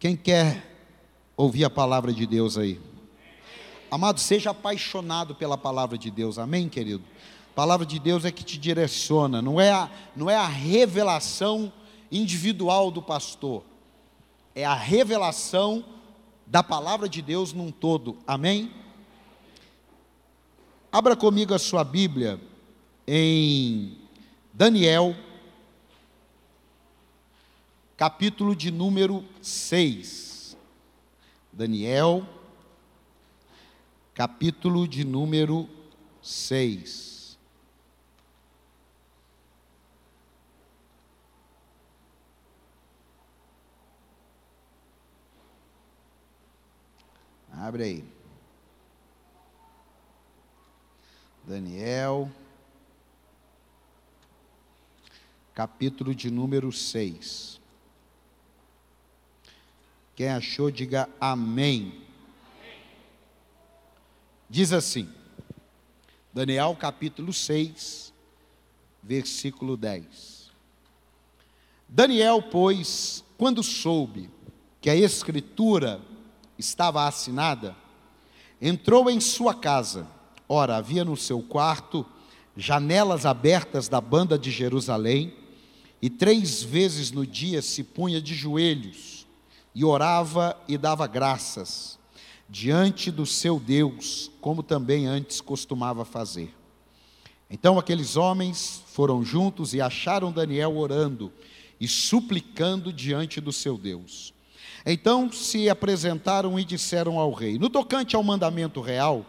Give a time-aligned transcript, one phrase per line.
[0.00, 0.64] Quem quer
[1.36, 2.80] ouvir a palavra de Deus aí?
[3.90, 7.04] Amado, seja apaixonado pela palavra de Deus, amém, querido?
[7.52, 11.70] A palavra de Deus é que te direciona, não é a, não é a revelação
[12.10, 13.62] individual do pastor,
[14.54, 15.84] é a revelação
[16.46, 18.72] da palavra de Deus num todo, amém?
[20.90, 22.40] Abra comigo a sua Bíblia
[23.06, 23.98] em
[24.54, 25.14] Daniel,
[28.00, 30.56] capítulo de número 6.
[31.52, 32.26] Daniel,
[34.14, 35.68] capítulo de número
[36.22, 37.38] 6.
[47.52, 48.04] Abre aí.
[51.44, 52.32] Daniel,
[55.52, 57.59] capítulo de número 6.
[60.20, 61.94] Quem achou, diga amém.
[64.50, 65.08] Diz assim,
[66.30, 68.12] Daniel capítulo 6,
[69.02, 70.50] versículo 10.
[71.88, 74.28] Daniel, pois, quando soube
[74.78, 76.02] que a escritura
[76.58, 77.74] estava assinada,
[78.60, 80.06] entrou em sua casa.
[80.46, 82.04] Ora, havia no seu quarto
[82.54, 85.34] janelas abertas da banda de Jerusalém,
[86.02, 89.19] e três vezes no dia se punha de joelhos
[89.74, 91.98] e orava e dava graças
[92.48, 96.52] diante do seu Deus, como também antes costumava fazer.
[97.48, 101.32] Então aqueles homens foram juntos e acharam Daniel orando
[101.80, 104.34] e suplicando diante do seu Deus.
[104.84, 109.24] Então se apresentaram e disseram ao rei: No tocante ao mandamento real,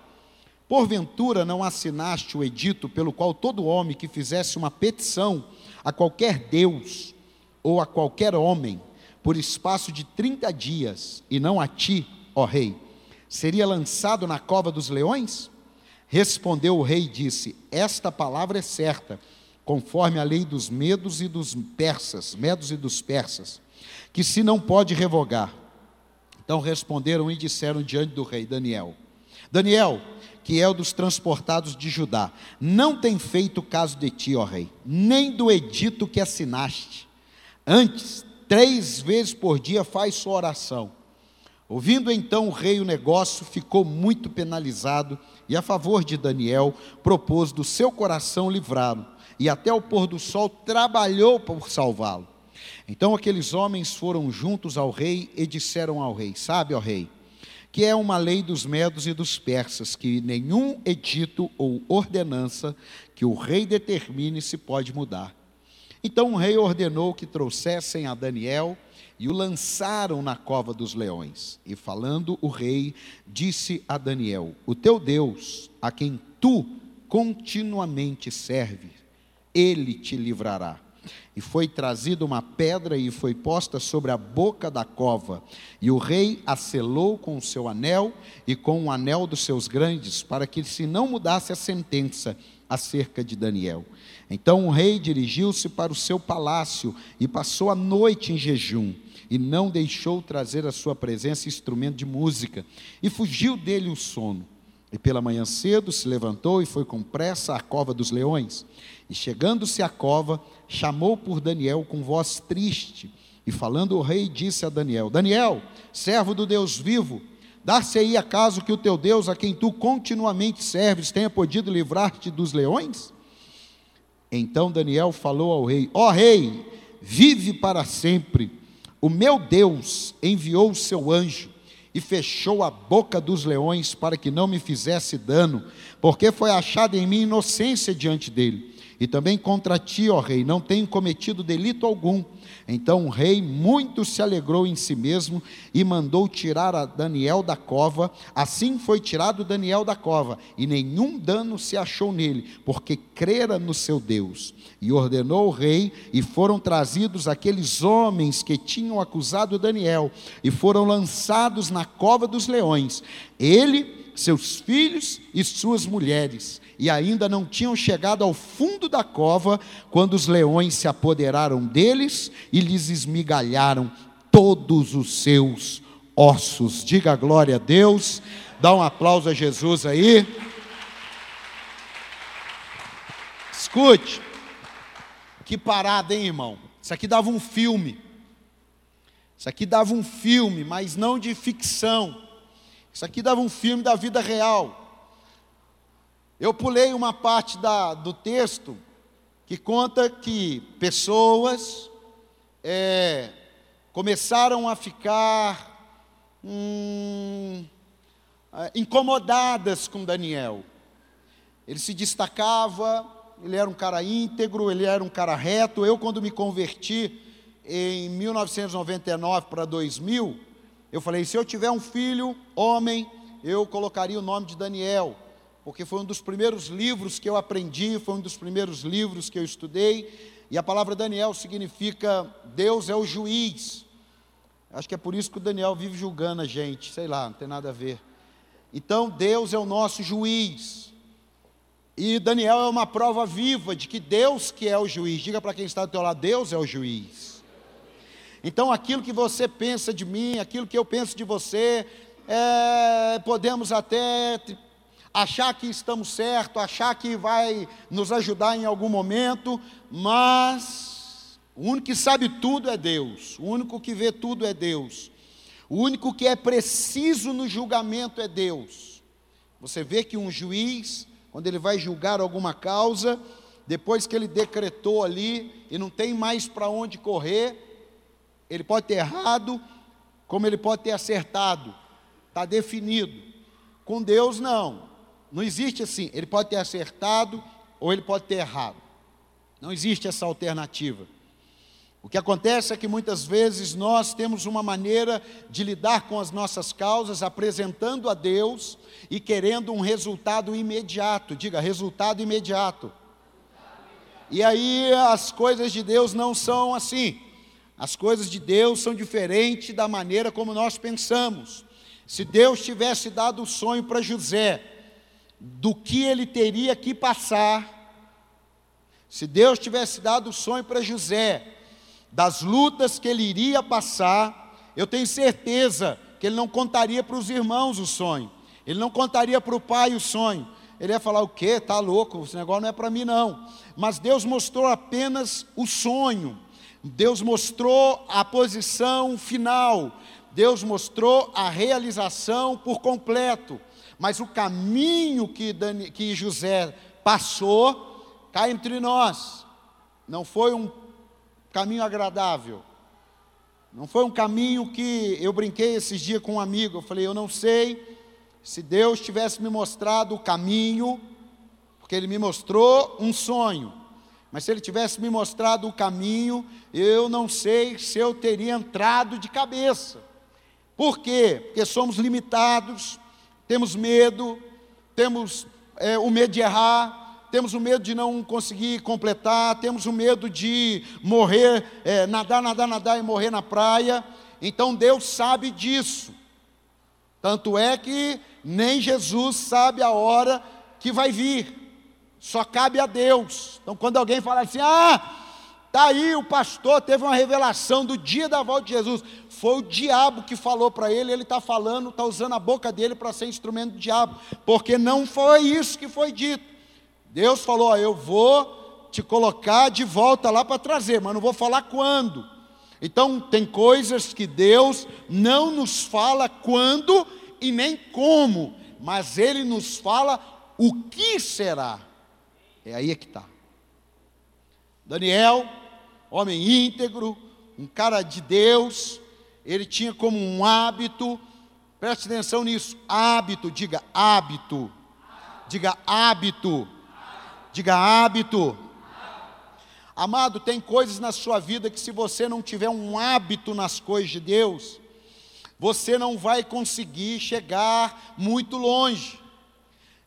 [0.67, 5.44] porventura não assinaste o edito pelo qual todo homem que fizesse uma petição
[5.84, 7.14] a qualquer Deus
[7.62, 8.81] ou a qualquer homem
[9.23, 12.75] por espaço de 30 dias, e não a ti, ó rei,
[13.30, 15.50] seria lançado na cova dos leões?
[16.08, 19.19] Respondeu o rei e disse: Esta palavra é certa,
[19.63, 23.62] conforme a lei dos medos e dos persas, medos e dos persas,
[24.12, 25.53] que se não pode revogar.
[26.44, 28.95] Então responderam e disseram diante do rei Daniel:
[29.51, 30.01] Daniel,
[30.44, 34.69] que é o dos transportados de Judá, não tem feito caso de ti, ó rei,
[34.85, 37.07] nem do edito que assinaste.
[37.66, 40.91] Antes três vezes por dia faz sua oração.
[41.69, 45.17] Ouvindo então o rei o negócio, ficou muito penalizado
[45.47, 49.07] e, a favor de Daniel, propôs do seu coração livrá-lo,
[49.39, 52.28] e até o pôr do sol trabalhou por salvá-lo.
[52.85, 57.07] Então aqueles homens foram juntos ao rei e disseram ao rei: Sabe, ó rei,
[57.72, 62.75] que é uma lei dos medos e dos persas, que nenhum edito ou ordenança
[63.16, 65.41] que o rei determine se pode mudar.
[66.03, 68.78] Então o rei ordenou que trouxessem a Daniel
[69.19, 71.59] e o lançaram na cova dos leões.
[71.66, 72.95] E falando o rei,
[73.28, 76.66] disse a Daniel: O teu Deus, a quem tu
[77.07, 78.91] continuamente serves,
[79.53, 80.79] ele te livrará.
[81.35, 85.44] E foi trazida uma pedra e foi posta sobre a boca da cova.
[85.81, 88.13] E o rei a selou com o seu anel
[88.45, 92.38] e com o anel dos seus grandes, para que se não mudasse a sentença
[92.69, 93.85] acerca de Daniel.
[94.31, 98.94] Então o rei dirigiu-se para o seu palácio e passou a noite em jejum,
[99.30, 102.66] e não deixou trazer à sua presença instrumento de música,
[103.03, 104.47] e fugiu dele o sono.
[104.90, 108.66] E pela manhã cedo se levantou e foi com pressa à cova dos leões.
[109.09, 113.09] E chegando-se à cova, chamou por Daniel com voz triste.
[113.48, 115.62] E falando o rei, disse a Daniel: Daniel,
[115.94, 117.22] servo do Deus vivo,
[117.63, 122.52] dar-se-aí acaso que o teu Deus, a quem tu continuamente serves, tenha podido livrar-te dos
[122.52, 123.13] leões?
[124.31, 126.66] Então Daniel falou ao rei: Ó oh, rei,
[127.02, 128.50] vive para sempre.
[129.02, 131.50] O meu Deus enviou o seu anjo
[131.94, 135.64] e fechou a boca dos leões para que não me fizesse dano,
[136.00, 138.74] porque foi achada em mim inocência diante dele.
[139.00, 142.24] E também contra ti, ó rei, não tenho cometido delito algum.
[142.67, 145.41] Então o rei muito se alegrou em si mesmo
[145.73, 148.12] e mandou tirar a Daniel da cova.
[148.33, 153.74] Assim foi tirado Daniel da cova, e nenhum dano se achou nele, porque crera no
[153.74, 154.53] seu Deus.
[154.81, 160.12] E ordenou o rei, e foram trazidos aqueles homens que tinham acusado Daniel,
[160.44, 163.03] e foram lançados na cova dos leões.
[163.39, 169.60] Ele, seus filhos e suas mulheres e ainda não tinham chegado ao fundo da cova
[169.92, 173.92] quando os leões se apoderaram deles e lhes esmigalharam
[174.31, 175.83] todos os seus
[176.16, 176.83] ossos.
[176.83, 178.19] Diga glória a Deus,
[178.60, 180.25] dá um aplauso a Jesus aí.
[183.54, 184.19] Escute,
[185.45, 186.57] que parada, hein, irmão?
[186.81, 188.00] Isso aqui dava um filme.
[189.38, 192.27] Isso aqui dava um filme, mas não de ficção.
[192.92, 194.81] Isso aqui dava um filme da vida real.
[196.41, 198.75] Eu pulei uma parte da, do texto
[199.45, 201.88] que conta que pessoas
[202.63, 203.29] é,
[203.93, 206.01] começaram a ficar
[206.43, 207.63] hum,
[208.53, 210.63] é, incomodadas com Daniel.
[211.67, 213.05] Ele se destacava,
[213.43, 215.85] ele era um cara íntegro, ele era um cara reto.
[215.85, 217.21] Eu, quando me converti
[217.63, 220.39] em 1999 para 2000,
[220.91, 223.07] eu falei: se eu tiver um filho, homem,
[223.43, 225.15] eu colocaria o nome de Daniel
[225.63, 229.38] porque foi um dos primeiros livros que eu aprendi, foi um dos primeiros livros que
[229.38, 233.86] eu estudei, e a palavra Daniel significa Deus é o juiz.
[234.74, 237.34] Acho que é por isso que o Daniel vive julgando a gente, sei lá, não
[237.34, 238.00] tem nada a ver.
[238.74, 240.94] Então, Deus é o nosso juiz.
[241.96, 245.22] E Daniel é uma prova viva de que Deus que é o juiz.
[245.22, 247.44] Diga para quem está do teu lado, Deus é o juiz.
[248.44, 251.86] Então, aquilo que você pensa de mim, aquilo que eu penso de você,
[252.28, 254.42] é, podemos até
[255.13, 259.60] achar que estamos certo, achar que vai nos ajudar em algum momento,
[259.90, 265.12] mas o único que sabe tudo é Deus, o único que vê tudo é Deus,
[265.69, 269.02] o único que é preciso no julgamento é Deus.
[269.60, 273.19] Você vê que um juiz, quando ele vai julgar alguma causa,
[273.68, 277.58] depois que ele decretou ali e não tem mais para onde correr,
[278.50, 279.62] ele pode ter errado,
[280.28, 281.74] como ele pode ter acertado,
[282.28, 283.22] está definido.
[283.86, 284.90] Com Deus, não.
[285.31, 287.44] Não existe assim, ele pode ter acertado
[287.80, 288.75] ou ele pode ter errado.
[289.62, 291.07] Não existe essa alternativa.
[292.04, 296.31] O que acontece é que muitas vezes nós temos uma maneira de lidar com as
[296.31, 298.78] nossas causas, apresentando a Deus
[299.10, 301.36] e querendo um resultado imediato.
[301.36, 302.92] Diga, resultado imediato.
[304.31, 307.19] E aí as coisas de Deus não são assim.
[307.77, 311.63] As coisas de Deus são diferentes da maneira como nós pensamos.
[312.07, 314.81] Se Deus tivesse dado o sonho para José,
[315.43, 317.79] do que ele teria que passar.
[319.09, 321.47] Se Deus tivesse dado o sonho para José,
[322.11, 327.31] das lutas que ele iria passar, eu tenho certeza que ele não contaria para os
[327.31, 328.31] irmãos o sonho,
[328.67, 330.47] ele não contaria para o pai o sonho.
[330.79, 331.57] Ele ia falar: o quê?
[331.57, 333.47] Está louco, esse negócio não é para mim, não.
[333.75, 336.38] Mas Deus mostrou apenas o sonho,
[336.83, 339.91] Deus mostrou a posição final,
[340.31, 343.59] Deus mostrou a realização por completo.
[344.01, 349.45] Mas o caminho que, Dani, que José passou, cá entre nós,
[350.07, 350.71] não foi um
[351.53, 352.63] caminho agradável.
[353.71, 356.80] Não foi um caminho que eu brinquei esses dias com um amigo.
[356.80, 358.00] Eu falei, eu não sei
[358.42, 361.00] se Deus tivesse me mostrado o caminho,
[361.80, 363.71] porque Ele me mostrou um sonho.
[364.31, 366.44] Mas se Ele tivesse me mostrado o caminho,
[366.74, 370.00] eu não sei se eu teria entrado de cabeça.
[370.75, 371.39] Por quê?
[371.45, 373.00] Porque somos limitados,
[373.51, 374.42] temos medo,
[374.95, 375.45] temos
[375.75, 380.30] é, o medo de errar, temos o medo de não conseguir completar, temos o medo
[380.30, 384.06] de morrer, é, nadar, nadar, nadar e morrer na praia.
[384.42, 386.13] Então Deus sabe disso.
[387.21, 390.42] Tanto é que nem Jesus sabe a hora
[390.80, 391.53] que vai vir.
[392.21, 393.59] Só cabe a Deus.
[393.62, 395.13] Então quando alguém fala assim: "Ah,
[395.74, 399.03] tá aí o pastor teve uma revelação do dia da volta de Jesus".
[399.41, 402.93] Foi o diabo que falou para ele, ele está falando, está usando a boca dele
[402.93, 406.43] para ser instrumento do diabo, porque não foi isso que foi dito.
[407.10, 411.33] Deus falou: ó, Eu vou te colocar de volta lá para trazer, mas não vou
[411.33, 412.24] falar quando.
[412.79, 417.07] Então, tem coisas que Deus não nos fala quando
[417.41, 420.19] e nem como, mas Ele nos fala
[420.55, 421.79] o que será.
[422.63, 423.24] É aí é que está.
[424.86, 425.50] Daniel,
[426.12, 427.17] homem íntegro,
[427.57, 429.00] um cara de Deus,
[429.45, 431.19] ele tinha como um hábito,
[431.79, 434.71] preste atenção nisso, hábito, diga hábito,
[435.48, 436.67] diga hábito,
[437.51, 438.57] diga hábito.
[439.95, 444.10] Amado, tem coisas na sua vida que se você não tiver um hábito nas coisas
[444.10, 444.79] de Deus,
[445.60, 449.19] você não vai conseguir chegar muito longe.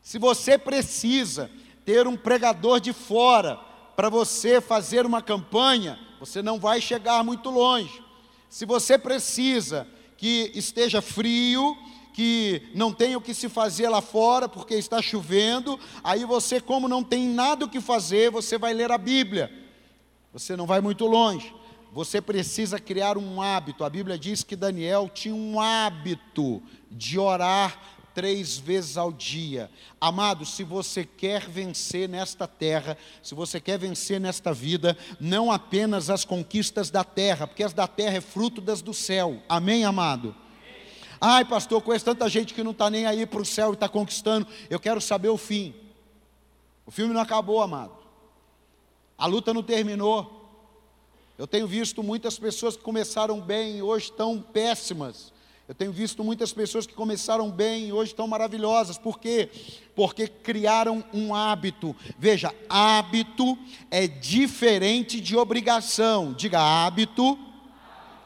[0.01, 1.49] Se você precisa
[1.85, 3.59] ter um pregador de fora
[3.95, 8.04] para você fazer uma campanha, você não vai chegar muito longe.
[8.49, 9.87] Se você precisa
[10.17, 11.77] que esteja frio,
[12.13, 16.87] que não tenha o que se fazer lá fora porque está chovendo, aí você, como
[16.87, 19.51] não tem nada o que fazer, você vai ler a Bíblia.
[20.31, 21.53] Você não vai muito longe.
[21.91, 23.83] Você precisa criar um hábito.
[23.83, 29.69] A Bíblia diz que Daniel tinha um hábito de orar três vezes ao dia.
[29.99, 36.09] Amado, se você quer vencer nesta terra, se você quer vencer nesta vida, não apenas
[36.09, 39.43] as conquistas da terra, porque as da terra é fruto das do céu.
[39.47, 40.33] Amém, amado?
[41.19, 43.89] Ai, pastor, conheço tanta gente que não está nem aí para o céu e está
[43.89, 44.47] conquistando.
[44.69, 45.75] Eu quero saber o fim.
[46.85, 47.93] O filme não acabou, amado.
[49.17, 50.43] A luta não terminou.
[51.37, 55.33] Eu tenho visto muitas pessoas que começaram bem e hoje estão péssimas.
[55.67, 58.99] Eu tenho visto muitas pessoas que começaram bem e hoje estão maravilhosas.
[58.99, 59.49] Por quê?
[59.95, 61.95] Porque criaram um hábito.
[62.19, 63.57] Veja, hábito
[63.89, 66.33] é diferente de obrigação.
[66.33, 67.37] Diga, hábito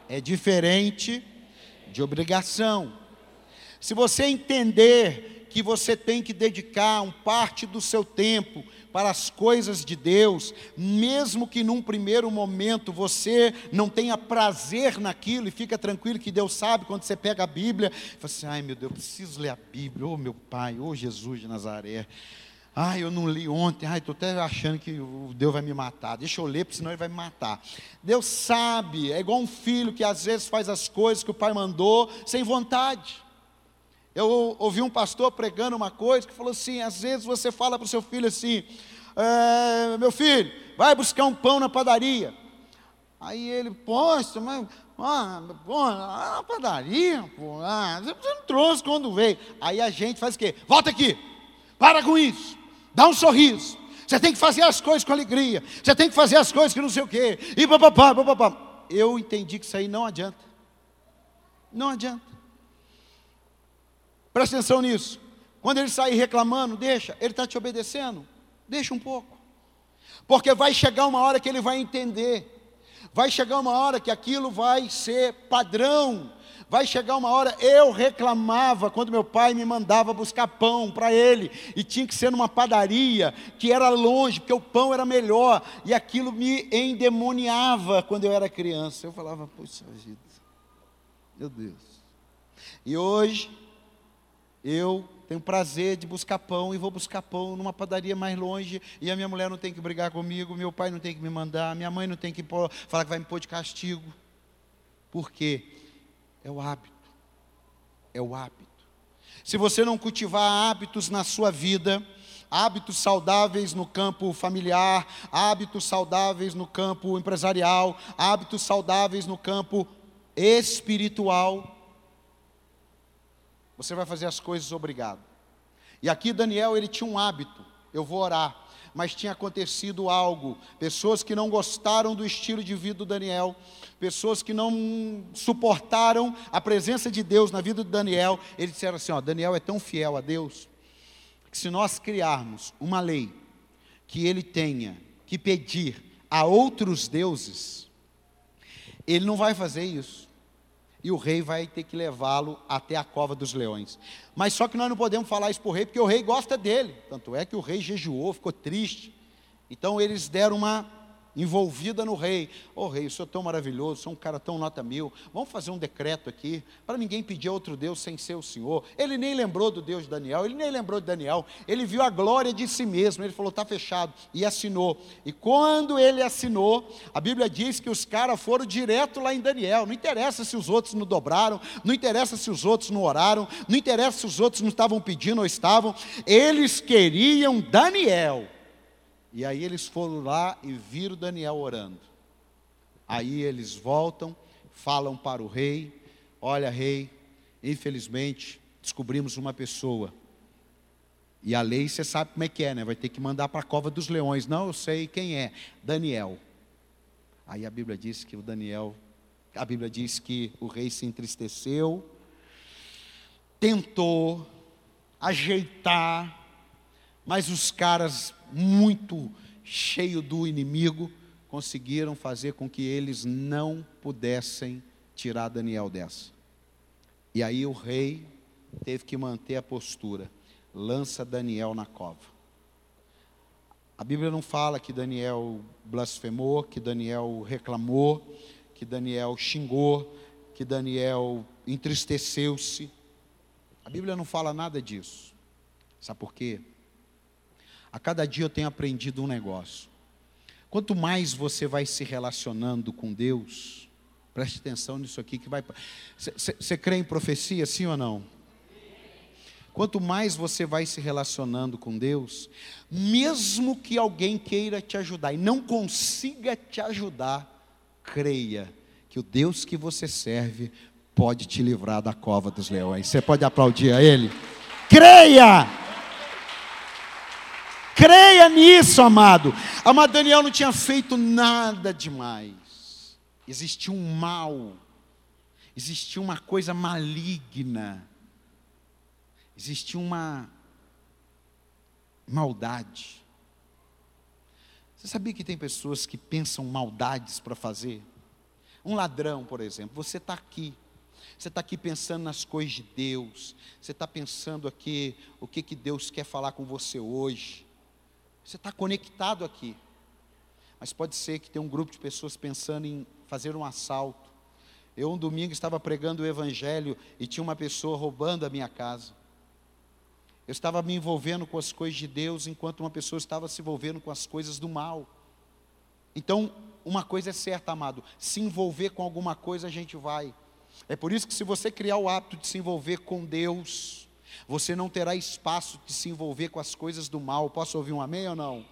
[0.06, 1.24] é diferente
[1.90, 2.92] de obrigação.
[3.80, 9.28] Se você entender que você tem que dedicar um parte do seu tempo para as
[9.30, 15.76] coisas de Deus, mesmo que num primeiro momento você não tenha prazer naquilo, e fica
[15.76, 18.90] tranquilo que Deus sabe quando você pega a Bíblia, e fala assim: ai meu Deus,
[18.90, 22.06] eu preciso ler a Bíblia, ô oh, meu Pai, ô oh, Jesus de Nazaré.
[22.74, 24.96] Ai, eu não li ontem, ai, estou até achando que
[25.34, 26.16] Deus vai me matar.
[26.16, 27.60] Deixa eu ler, porque senão ele vai me matar.
[28.00, 31.52] Deus sabe, é igual um filho que às vezes faz as coisas que o pai
[31.52, 33.16] mandou sem vontade.
[34.14, 37.84] Eu ouvi um pastor pregando uma coisa que falou assim: às vezes você fala para
[37.84, 38.64] o seu filho assim,
[39.16, 42.34] é, meu filho, vai buscar um pão na padaria.
[43.20, 44.66] Aí ele, poxa, mas
[44.98, 49.38] ah, pô, na padaria, pô, ah, você não trouxe quando veio.
[49.60, 50.54] Aí a gente faz o quê?
[50.66, 51.16] Volta aqui,
[51.78, 52.56] para com isso,
[52.94, 53.78] dá um sorriso.
[54.06, 55.62] Você tem que fazer as coisas com alegria.
[55.84, 57.38] Você tem que fazer as coisas que não sei o quê.
[57.56, 58.84] E papapá, papapá.
[58.90, 60.38] Eu entendi que isso aí não adianta.
[61.72, 62.29] Não adianta.
[64.32, 65.20] Presta atenção nisso.
[65.60, 68.26] Quando ele sair reclamando, deixa, ele está te obedecendo.
[68.68, 69.38] Deixa um pouco.
[70.26, 72.56] Porque vai chegar uma hora que ele vai entender.
[73.12, 76.32] Vai chegar uma hora que aquilo vai ser padrão.
[76.68, 81.50] Vai chegar uma hora, eu reclamava quando meu pai me mandava buscar pão para ele,
[81.74, 85.92] e tinha que ser numa padaria que era longe, porque o pão era melhor, e
[85.92, 89.04] aquilo me endemoniava quando eu era criança.
[89.04, 90.16] Eu falava, poxa vida,
[91.36, 91.74] meu Deus.
[92.86, 93.50] E hoje,
[94.64, 99.10] eu tenho prazer de buscar pão e vou buscar pão numa padaria mais longe e
[99.10, 101.76] a minha mulher não tem que brigar comigo, meu pai não tem que me mandar,
[101.76, 102.44] minha mãe não tem que
[102.88, 104.12] falar que vai me pôr de castigo.
[105.10, 105.64] Por quê?
[106.44, 106.92] É o hábito.
[108.12, 108.64] É o hábito.
[109.44, 112.04] Se você não cultivar hábitos na sua vida,
[112.50, 119.86] hábitos saudáveis no campo familiar, hábitos saudáveis no campo empresarial, hábitos saudáveis no campo
[120.36, 121.79] espiritual,
[123.82, 125.20] você vai fazer as coisas obrigado.
[126.02, 128.54] E aqui Daniel, ele tinha um hábito, eu vou orar,
[128.94, 133.56] mas tinha acontecido algo, pessoas que não gostaram do estilo de vida do Daniel,
[133.98, 139.12] pessoas que não suportaram a presença de Deus na vida de Daniel, eles disseram assim,
[139.12, 140.68] ó, Daniel é tão fiel a Deus,
[141.50, 143.32] que se nós criarmos uma lei
[144.06, 147.88] que ele tenha que pedir a outros deuses,
[149.06, 150.29] ele não vai fazer isso
[151.02, 153.98] e o rei vai ter que levá-lo até a cova dos leões.
[154.34, 156.56] Mas só que nós não podemos falar isso para o rei, porque o rei gosta
[156.56, 156.94] dele.
[157.08, 159.14] Tanto é que o rei jejuou, ficou triste.
[159.70, 160.99] Então eles deram uma
[161.36, 162.50] envolvida no rei.
[162.74, 165.12] Ô oh, rei, o senhor é tão maravilhoso, sou um cara tão nota mil.
[165.32, 168.84] Vamos fazer um decreto aqui, para ninguém pedir a outro Deus sem ser o Senhor.
[168.98, 171.44] Ele nem lembrou do Deus de Daniel, ele nem lembrou de Daniel.
[171.66, 173.24] Ele viu a glória de si mesmo.
[173.24, 174.12] Ele falou, está fechado.
[174.32, 175.00] E assinou.
[175.24, 179.86] E quando ele assinou, a Bíblia diz que os caras foram direto lá em Daniel.
[179.86, 183.76] Não interessa se os outros não dobraram, não interessa se os outros não oraram, não
[183.76, 185.94] interessa se os outros não estavam pedindo ou estavam.
[186.26, 188.46] Eles queriam Daniel.
[189.32, 192.00] E aí eles foram lá e viram Daniel orando.
[193.06, 194.34] Aí eles voltam,
[194.72, 195.92] falam para o rei:
[196.40, 197.10] Olha, rei,
[197.62, 200.12] infelizmente descobrimos uma pessoa.
[201.42, 202.84] E a lei você sabe como é que é, né?
[202.84, 204.46] Vai ter que mandar para a cova dos leões.
[204.46, 205.52] Não, eu sei quem é.
[205.82, 206.38] Daniel.
[207.46, 208.94] Aí a Bíblia diz que o Daniel,
[209.54, 212.08] a Bíblia diz que o rei se entristeceu,
[213.58, 214.46] tentou
[215.20, 216.39] ajeitar,
[217.24, 219.30] mas os caras muito
[219.64, 221.10] cheio do inimigo,
[221.48, 224.82] conseguiram fazer com que eles não pudessem
[225.14, 226.30] tirar Daniel dessa.
[227.34, 228.26] E aí o rei
[228.84, 230.30] teve que manter a postura,
[230.74, 232.18] lança Daniel na cova.
[233.96, 238.36] A Bíblia não fala que Daniel blasfemou, que Daniel reclamou,
[238.74, 240.16] que Daniel xingou,
[240.54, 242.90] que Daniel entristeceu-se.
[243.84, 245.34] A Bíblia não fala nada disso.
[246.00, 246.60] Sabe por quê?
[247.92, 249.88] A cada dia eu tenho aprendido um negócio.
[250.68, 253.88] Quanto mais você vai se relacionando com Deus,
[254.32, 255.64] preste atenção nisso aqui que vai.
[256.16, 258.22] Você crê em profecia, sim ou não?
[259.72, 262.48] Quanto mais você vai se relacionando com Deus,
[262.90, 267.48] mesmo que alguém queira te ajudar e não consiga te ajudar,
[268.02, 268.72] creia
[269.08, 270.70] que o Deus que você serve
[271.14, 273.08] pode te livrar da cova dos leões.
[273.08, 274.30] Você pode aplaudir a Ele?
[274.88, 275.66] Creia!
[277.94, 279.54] Creia nisso, amado.
[279.84, 283.18] Amado Daniel não tinha feito nada demais.
[283.46, 284.76] Existia um mal,
[285.76, 288.08] existia uma coisa maligna
[289.60, 290.50] existia uma
[292.26, 293.22] maldade.
[294.96, 298.02] Você sabia que tem pessoas que pensam maldades para fazer?
[298.82, 300.72] Um ladrão, por exemplo, você está aqui,
[301.38, 305.76] você está aqui pensando nas coisas de Deus, você está pensando aqui o que, que
[305.76, 307.66] Deus quer falar com você hoje,
[308.44, 309.76] você está conectado aqui,
[310.78, 314.28] mas pode ser que tenha um grupo de pessoas pensando em fazer um assalto.
[314.96, 319.12] Eu, um domingo, estava pregando o Evangelho e tinha uma pessoa roubando a minha casa.
[320.48, 324.00] Eu estava me envolvendo com as coisas de Deus, enquanto uma pessoa estava se envolvendo
[324.00, 325.06] com as coisas do mal.
[326.14, 326.52] Então,
[326.84, 330.34] uma coisa é certa, amado: se envolver com alguma coisa, a gente vai.
[330.88, 334.08] É por isso que, se você criar o hábito de se envolver com Deus,
[334.48, 337.50] você não terá espaço de se envolver com as coisas do mal.
[337.50, 338.64] Posso ouvir um amém ou não?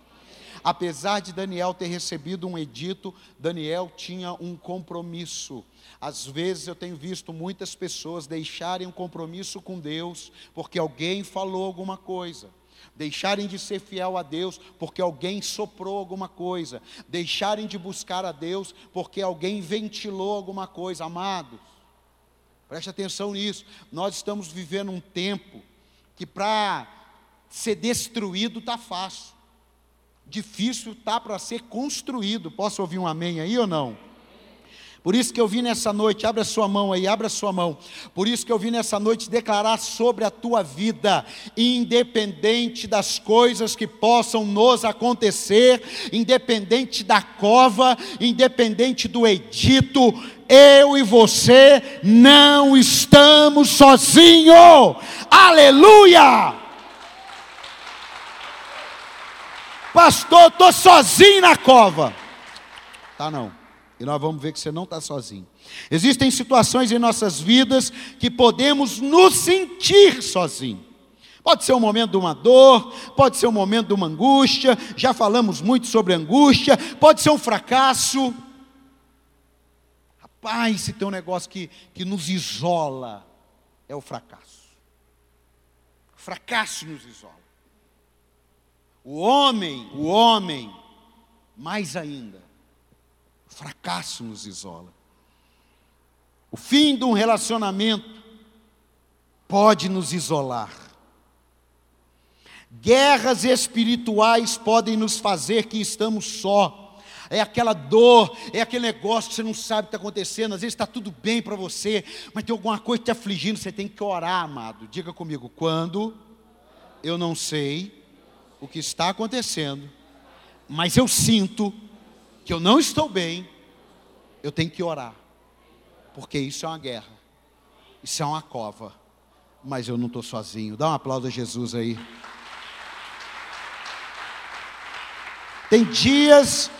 [0.62, 5.64] Apesar de Daniel ter recebido um edito, Daniel tinha um compromisso.
[6.00, 11.64] Às vezes eu tenho visto muitas pessoas deixarem um compromisso com Deus porque alguém falou
[11.64, 12.50] alguma coisa.
[12.94, 16.82] Deixarem de ser fiel a Deus porque alguém soprou alguma coisa.
[17.08, 21.04] Deixarem de buscar a Deus porque alguém ventilou alguma coisa.
[21.04, 21.58] Amados,
[22.68, 23.64] preste atenção nisso.
[23.90, 25.62] Nós estamos vivendo um tempo
[26.14, 26.86] que para
[27.48, 29.34] ser destruído está fácil.
[30.26, 32.50] Difícil está para ser construído.
[32.50, 33.96] Posso ouvir um amém aí ou não?
[35.02, 37.78] Por isso que eu vim nessa noite, abra sua mão aí, abra sua mão.
[38.12, 41.24] Por isso que eu vim nessa noite declarar sobre a tua vida,
[41.56, 45.82] independente das coisas que possam nos acontecer,
[46.12, 50.12] independente da cova, independente do edito,
[50.48, 54.96] eu e você não estamos sozinhos.
[55.30, 56.54] Aleluia!
[59.92, 62.14] Pastor, estou sozinho na cova.
[63.16, 63.52] Tá não.
[64.00, 65.46] E nós vamos ver que você não está sozinho.
[65.90, 70.88] Existem situações em nossas vidas que podemos nos sentir sozinhos.
[71.42, 75.12] Pode ser um momento de uma dor, pode ser um momento de uma angústia, já
[75.12, 78.34] falamos muito sobre angústia, pode ser um fracasso.
[80.40, 83.26] Rapaz, se tem um negócio que, que nos isola,
[83.88, 84.68] é o fracasso.
[86.14, 87.34] O fracasso nos isola.
[89.02, 90.72] O homem, o homem,
[91.56, 92.40] mais ainda,
[93.46, 94.92] fracasso nos isola.
[96.52, 98.22] O fim de um relacionamento
[99.48, 100.70] pode nos isolar.
[102.70, 106.87] Guerras espirituais podem nos fazer que estamos só.
[107.30, 110.54] É aquela dor, é aquele negócio que você não sabe o que está acontecendo.
[110.54, 113.58] Às vezes está tudo bem para você, mas tem alguma coisa te afligindo.
[113.58, 114.88] Você tem que orar, amado.
[114.88, 116.16] Diga comigo, quando
[117.02, 118.04] eu não sei
[118.60, 119.88] o que está acontecendo,
[120.68, 121.72] mas eu sinto
[122.44, 123.48] que eu não estou bem,
[124.42, 125.14] eu tenho que orar,
[126.14, 127.12] porque isso é uma guerra,
[128.02, 128.94] isso é uma cova,
[129.62, 130.76] mas eu não estou sozinho.
[130.76, 131.98] Dá um aplauso a Jesus aí.
[135.68, 136.70] Tem dias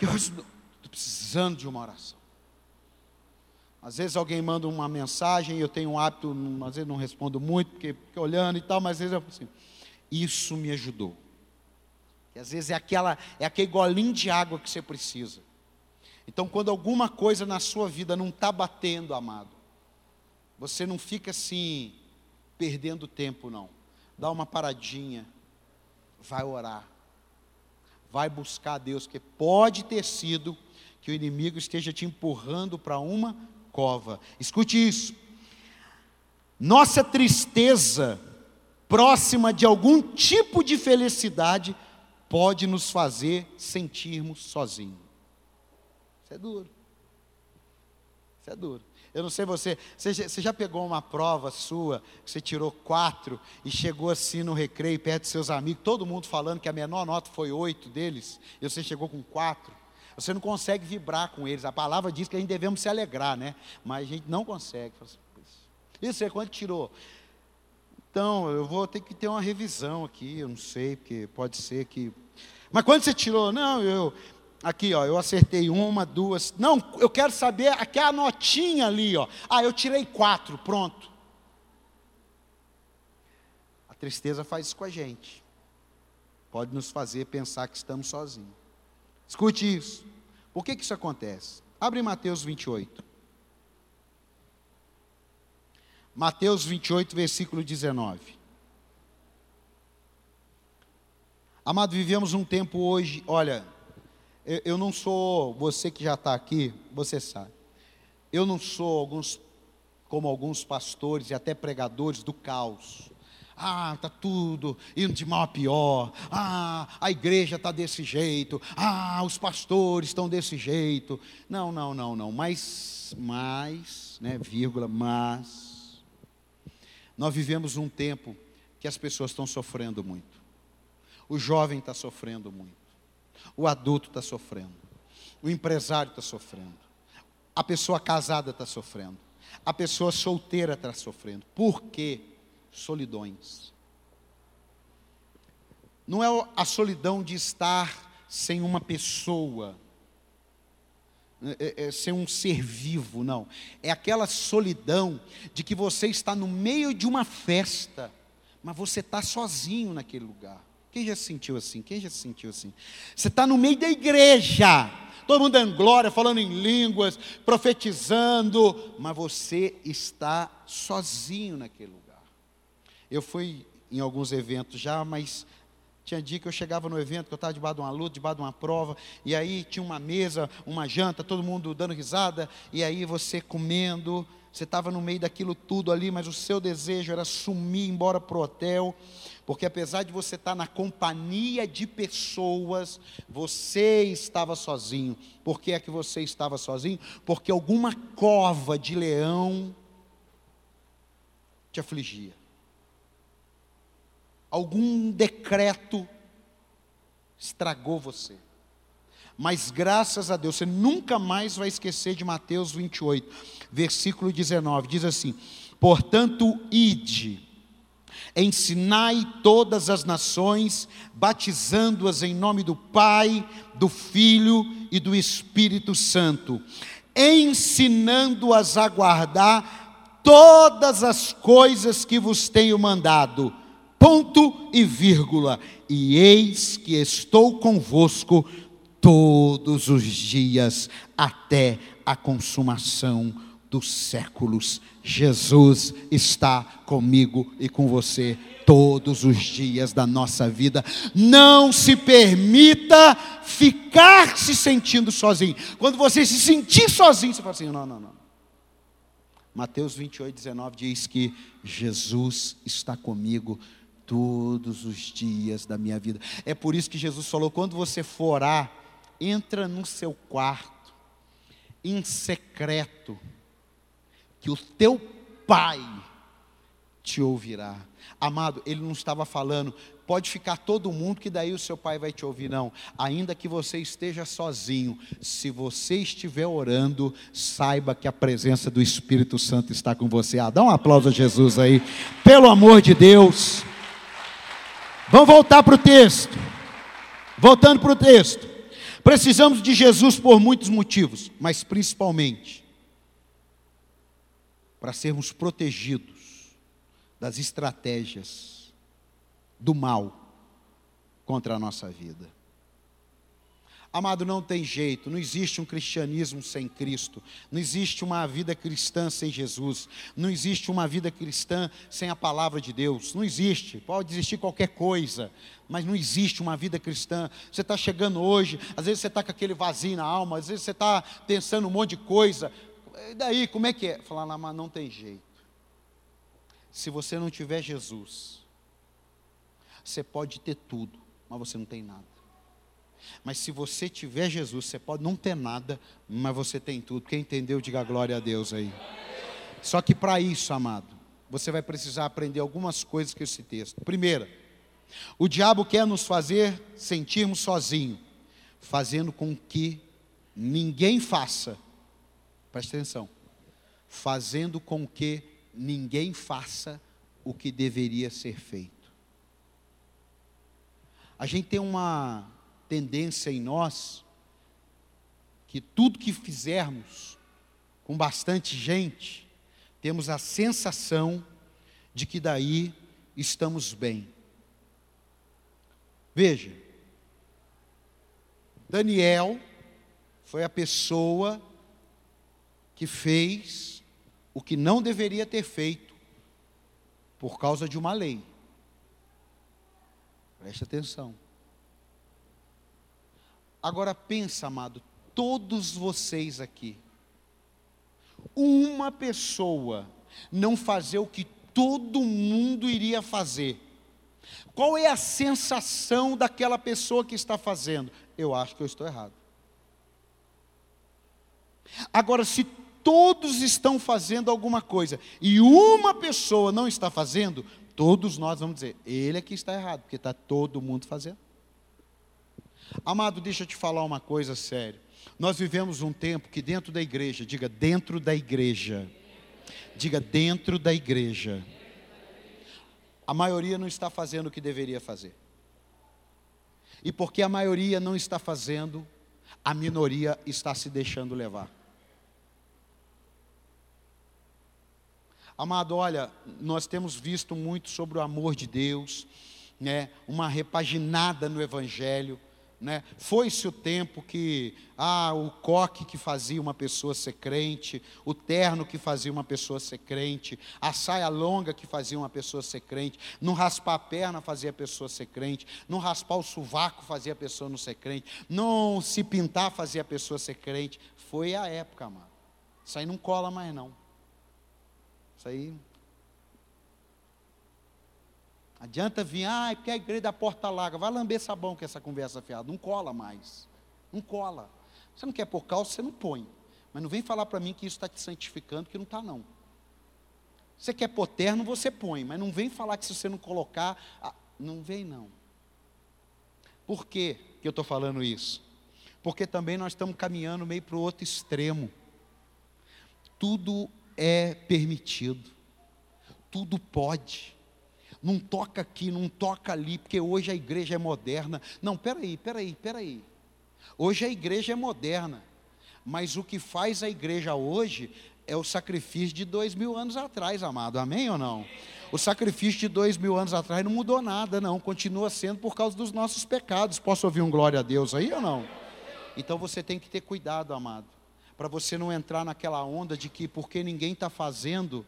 [0.00, 0.42] que eu estou
[0.90, 2.18] precisando de uma oração.
[3.82, 6.34] Às vezes alguém manda uma mensagem eu tenho um hábito,
[6.64, 9.30] às vezes não respondo muito, porque fico olhando e tal, mas às vezes eu falo
[9.30, 9.48] assim,
[10.10, 11.14] isso me ajudou.
[12.34, 15.42] E às vezes é, aquela, é aquele golinho de água que você precisa.
[16.26, 19.50] Então, quando alguma coisa na sua vida não está batendo, amado,
[20.58, 21.92] você não fica assim,
[22.56, 23.68] perdendo tempo, não.
[24.16, 25.26] Dá uma paradinha,
[26.22, 26.88] vai orar,
[28.12, 30.56] vai buscar Deus, que pode ter sido
[31.00, 33.36] que o inimigo esteja te empurrando para uma
[33.72, 34.20] cova.
[34.38, 35.14] Escute isso.
[36.58, 38.20] Nossa tristeza,
[38.88, 41.74] próxima de algum tipo de felicidade,
[42.28, 44.98] pode nos fazer sentirmos sozinhos.
[46.24, 46.79] Isso é duro.
[48.40, 48.82] Isso é duro.
[49.12, 54.08] Eu não sei você, você já, pegou uma prova sua, você tirou quatro e chegou
[54.08, 57.50] assim no recreio perto de seus amigos, todo mundo falando que a menor nota foi
[57.50, 59.74] oito deles, e você chegou com quatro.
[60.14, 61.64] Você não consegue vibrar com eles.
[61.64, 63.54] A palavra diz que a gente devemos se alegrar, né?
[63.82, 64.94] Mas a gente não consegue.
[65.00, 65.16] Assim,
[66.02, 66.90] Isso é quanto tirou?
[68.10, 71.84] Então, eu vou ter que ter uma revisão aqui, eu não sei, porque pode ser
[71.86, 72.12] que.
[72.70, 73.50] Mas quando você tirou?
[73.50, 74.12] Não, eu.
[74.62, 76.52] Aqui, ó, eu acertei uma, duas.
[76.58, 79.26] Não, eu quero saber aquela notinha ali, ó.
[79.48, 81.10] Ah, eu tirei quatro, pronto.
[84.00, 85.44] tristeza faz isso com a gente.
[86.50, 88.48] Pode nos fazer pensar que estamos sozinhos.
[89.28, 90.04] Escute isso.
[90.52, 91.62] Por que, que isso acontece?
[91.78, 93.04] Abre Mateus 28.
[96.16, 98.40] Mateus 28, versículo 19.
[101.64, 103.64] Amado, vivemos um tempo hoje, olha,
[104.44, 107.50] eu, eu não sou, você que já está aqui, você sabe,
[108.32, 109.40] eu não sou alguns,
[110.08, 113.10] como alguns pastores e até pregadores do caos.
[113.62, 116.12] Ah, está tudo indo de mal a pior.
[116.30, 118.60] Ah, a igreja está desse jeito.
[118.74, 121.20] Ah, os pastores estão desse jeito.
[121.46, 122.32] Não, não, não, não.
[122.32, 126.02] Mas, mas, né, vírgula, mas.
[127.18, 128.34] Nós vivemos um tempo
[128.80, 130.40] que as pessoas estão sofrendo muito.
[131.28, 132.79] O jovem está sofrendo muito.
[133.60, 134.72] O adulto está sofrendo.
[135.42, 136.78] O empresário está sofrendo.
[137.54, 139.18] A pessoa casada está sofrendo.
[139.66, 141.44] A pessoa solteira está sofrendo.
[141.54, 142.22] Por quê?
[142.72, 143.70] solidões.
[146.06, 149.76] Não é a solidão de estar sem uma pessoa,
[151.42, 153.46] é, é, é, um ser vivo, não.
[153.82, 155.20] É aquela solidão
[155.52, 158.10] de que você está no meio de uma festa,
[158.62, 160.69] mas você está sozinho naquele lugar.
[160.90, 161.82] Quem já se sentiu assim?
[161.82, 162.72] Quem já se sentiu assim?
[163.14, 164.90] Você está no meio da igreja,
[165.26, 172.22] todo mundo dando glória, falando em línguas, profetizando, mas você está sozinho naquele lugar.
[173.10, 175.46] Eu fui em alguns eventos já, mas
[176.04, 178.36] tinha dia que eu chegava no evento, que eu estava debaixo de uma luta, debaixo
[178.36, 182.82] de uma prova, e aí tinha uma mesa, uma janta, todo mundo dando risada, e
[182.82, 187.24] aí você comendo, você estava no meio daquilo tudo ali, mas o seu desejo era
[187.24, 188.94] sumir, embora para o hotel,
[189.50, 195.18] porque apesar de você estar na companhia de pessoas, você estava sozinho.
[195.42, 197.00] Por que é que você estava sozinho?
[197.26, 199.74] Porque alguma cova de leão
[201.72, 202.32] te afligia
[204.48, 206.06] algum decreto
[207.36, 208.36] estragou você.
[209.36, 215.04] Mas graças a Deus, você nunca mais vai esquecer de Mateus 28, versículo 19: diz
[215.04, 215.34] assim:
[215.80, 217.49] Portanto, ide,
[218.34, 226.60] ensinai todas as nações, batizando-as em nome do Pai, do Filho e do Espírito Santo,
[227.14, 233.52] ensinando-as a guardar todas as coisas que vos tenho mandado
[234.00, 235.60] ponto e vírgula.
[235.88, 238.44] E eis que estou convosco
[239.00, 243.34] todos os dias até a consumação
[243.70, 244.80] dos séculos.
[245.02, 250.84] Jesus está comigo e com você todos os dias da nossa vida.
[251.14, 255.56] Não se permita ficar se sentindo sozinho.
[255.78, 258.20] Quando você se sentir sozinho, você fala assim: não, não, não.
[259.54, 261.34] Mateus 28, 19 diz que
[261.64, 263.58] Jesus está comigo
[264.06, 266.20] todos os dias da minha vida.
[266.44, 268.72] É por isso que Jesus falou: quando você for orar,
[269.20, 270.94] entra no seu quarto,
[271.82, 273.18] em secreto,
[274.40, 275.00] que o teu
[275.46, 275.80] pai
[277.02, 277.76] te ouvirá.
[278.20, 279.74] Amado, ele não estava falando,
[280.06, 282.72] pode ficar todo mundo que daí o seu pai vai te ouvir, não.
[282.98, 289.38] Ainda que você esteja sozinho, se você estiver orando, saiba que a presença do Espírito
[289.38, 290.38] Santo está com você.
[290.38, 291.82] Ah, dá um aplauso a Jesus aí,
[292.22, 293.62] pelo amor de Deus.
[295.08, 296.36] Vamos voltar para o texto.
[297.38, 298.48] Voltando para o texto.
[299.02, 302.59] Precisamos de Jesus por muitos motivos, mas principalmente
[304.80, 306.56] para sermos protegidos
[307.20, 308.72] das estratégias
[309.58, 310.16] do mal
[311.26, 312.26] contra a nossa vida.
[313.92, 319.10] Amado, não tem jeito, não existe um cristianismo sem Cristo, não existe uma vida cristã
[319.10, 324.14] sem Jesus, não existe uma vida cristã sem a palavra de Deus, não existe, pode
[324.14, 325.28] existir qualquer coisa,
[325.68, 327.28] mas não existe uma vida cristã.
[327.50, 330.62] Você está chegando hoje, às vezes você está com aquele vazio na alma, às vezes
[330.62, 332.52] você está pensando um monte de coisa,
[333.10, 333.98] e daí, como é que é?
[334.02, 335.22] Falar lá, mas não tem jeito.
[336.72, 338.40] Se você não tiver Jesus,
[339.84, 342.04] você pode ter tudo, mas você não tem nada.
[343.24, 347.06] Mas se você tiver Jesus, você pode não ter nada, mas você tem tudo.
[347.06, 348.72] Quem entendeu, diga glória a Deus aí.
[349.62, 350.86] Só que para isso, amado,
[351.28, 353.80] você vai precisar aprender algumas coisas com esse texto.
[353.84, 354.28] Primeira,
[355.18, 357.98] o diabo quer nos fazer sentirmos sozinhos,
[358.60, 359.80] fazendo com que
[360.34, 361.56] ninguém faça.
[362.52, 363.08] Preste atenção.
[363.88, 365.22] Fazendo com que
[365.54, 366.80] ninguém faça
[367.24, 368.92] o que deveria ser feito.
[371.18, 372.26] A gente tem uma
[372.68, 374.04] tendência em nós
[375.46, 377.18] que tudo que fizermos
[377.90, 379.28] com bastante gente,
[379.80, 381.26] temos a sensação
[381.92, 382.72] de que daí
[383.16, 384.08] estamos bem.
[386.14, 386.52] Veja,
[388.68, 389.40] Daniel
[390.24, 391.42] foi a pessoa
[392.80, 393.84] que fez
[394.32, 395.94] o que não deveria ter feito
[397.18, 398.24] por causa de uma lei.
[400.38, 401.14] Preste atenção.
[403.62, 404.82] Agora pensa, amado,
[405.14, 406.78] todos vocês aqui,
[408.34, 409.86] uma pessoa
[410.32, 413.60] não fazer o que todo mundo iria fazer.
[414.54, 417.92] Qual é a sensação daquela pessoa que está fazendo?
[418.16, 419.12] Eu acho que eu estou errado.
[421.92, 422.42] Agora, se
[422.82, 427.44] todos estão fazendo alguma coisa e uma pessoa não está fazendo,
[427.76, 431.18] todos nós vamos dizer, ele é que está errado, porque está todo mundo fazendo.
[432.84, 434.80] Amado, deixa eu te falar uma coisa séria.
[435.18, 438.88] Nós vivemos um tempo que dentro da igreja, diga dentro da igreja,
[439.76, 441.44] diga dentro da igreja,
[443.06, 445.14] a maioria não está fazendo o que deveria fazer.
[446.82, 448.86] E porque a maioria não está fazendo,
[449.44, 451.50] a minoria está se deixando levar.
[455.40, 459.06] Amado, olha, nós temos visto muito sobre o amor de Deus,
[459.58, 459.88] né?
[460.06, 462.20] uma repaginada no Evangelho.
[462.60, 462.84] Né?
[462.98, 468.66] Foi-se o tempo que ah, o coque que fazia uma pessoa ser crente, o terno
[468.66, 473.00] que fazia uma pessoa ser crente, a saia longa que fazia uma pessoa ser crente,
[473.18, 477.16] não raspar a perna fazia a pessoa ser crente, não raspar o sovaco fazia a
[477.16, 480.78] pessoa não ser crente, não se pintar fazia a pessoa ser crente.
[481.10, 482.10] Foi a época, amado.
[482.62, 483.80] Isso aí não cola mais não.
[485.20, 485.54] Isso aí.
[488.58, 490.78] Adianta vir, ah, é porque a igreja da porta larga.
[490.78, 492.50] Vai lamber sabão com essa conversa fiada.
[492.50, 493.46] Não cola mais.
[493.92, 494.48] Não cola.
[494.96, 496.26] Você não quer pôr calça, você não põe.
[496.72, 499.22] Mas não vem falar para mim que isso está te santificando, que não está, não.
[500.56, 502.02] Você quer pôr terno, você põe.
[502.02, 503.76] Mas não vem falar que se você não colocar.
[504.00, 505.08] Ah, não vem, não.
[506.66, 508.42] Por que, que eu estou falando isso?
[509.02, 511.70] Porque também nós estamos caminhando meio para o outro extremo.
[513.18, 513.68] Tudo
[514.02, 515.30] é permitido,
[516.30, 517.36] tudo pode.
[518.02, 521.42] Não toca aqui, não toca ali, porque hoje a igreja é moderna.
[521.60, 523.04] Não, peraí, peraí, peraí.
[523.76, 525.22] Hoje a igreja é moderna,
[525.84, 527.90] mas o que faz a igreja hoje
[528.26, 530.78] é o sacrifício de dois mil anos atrás, amado.
[530.78, 531.44] Amém ou não?
[531.92, 534.58] O sacrifício de dois mil anos atrás não mudou nada, não.
[534.58, 536.78] Continua sendo por causa dos nossos pecados.
[536.78, 538.48] Posso ouvir um glória a Deus aí ou não?
[539.14, 540.99] Então você tem que ter cuidado, amado
[541.40, 544.84] para você não entrar naquela onda de que porque ninguém está fazendo,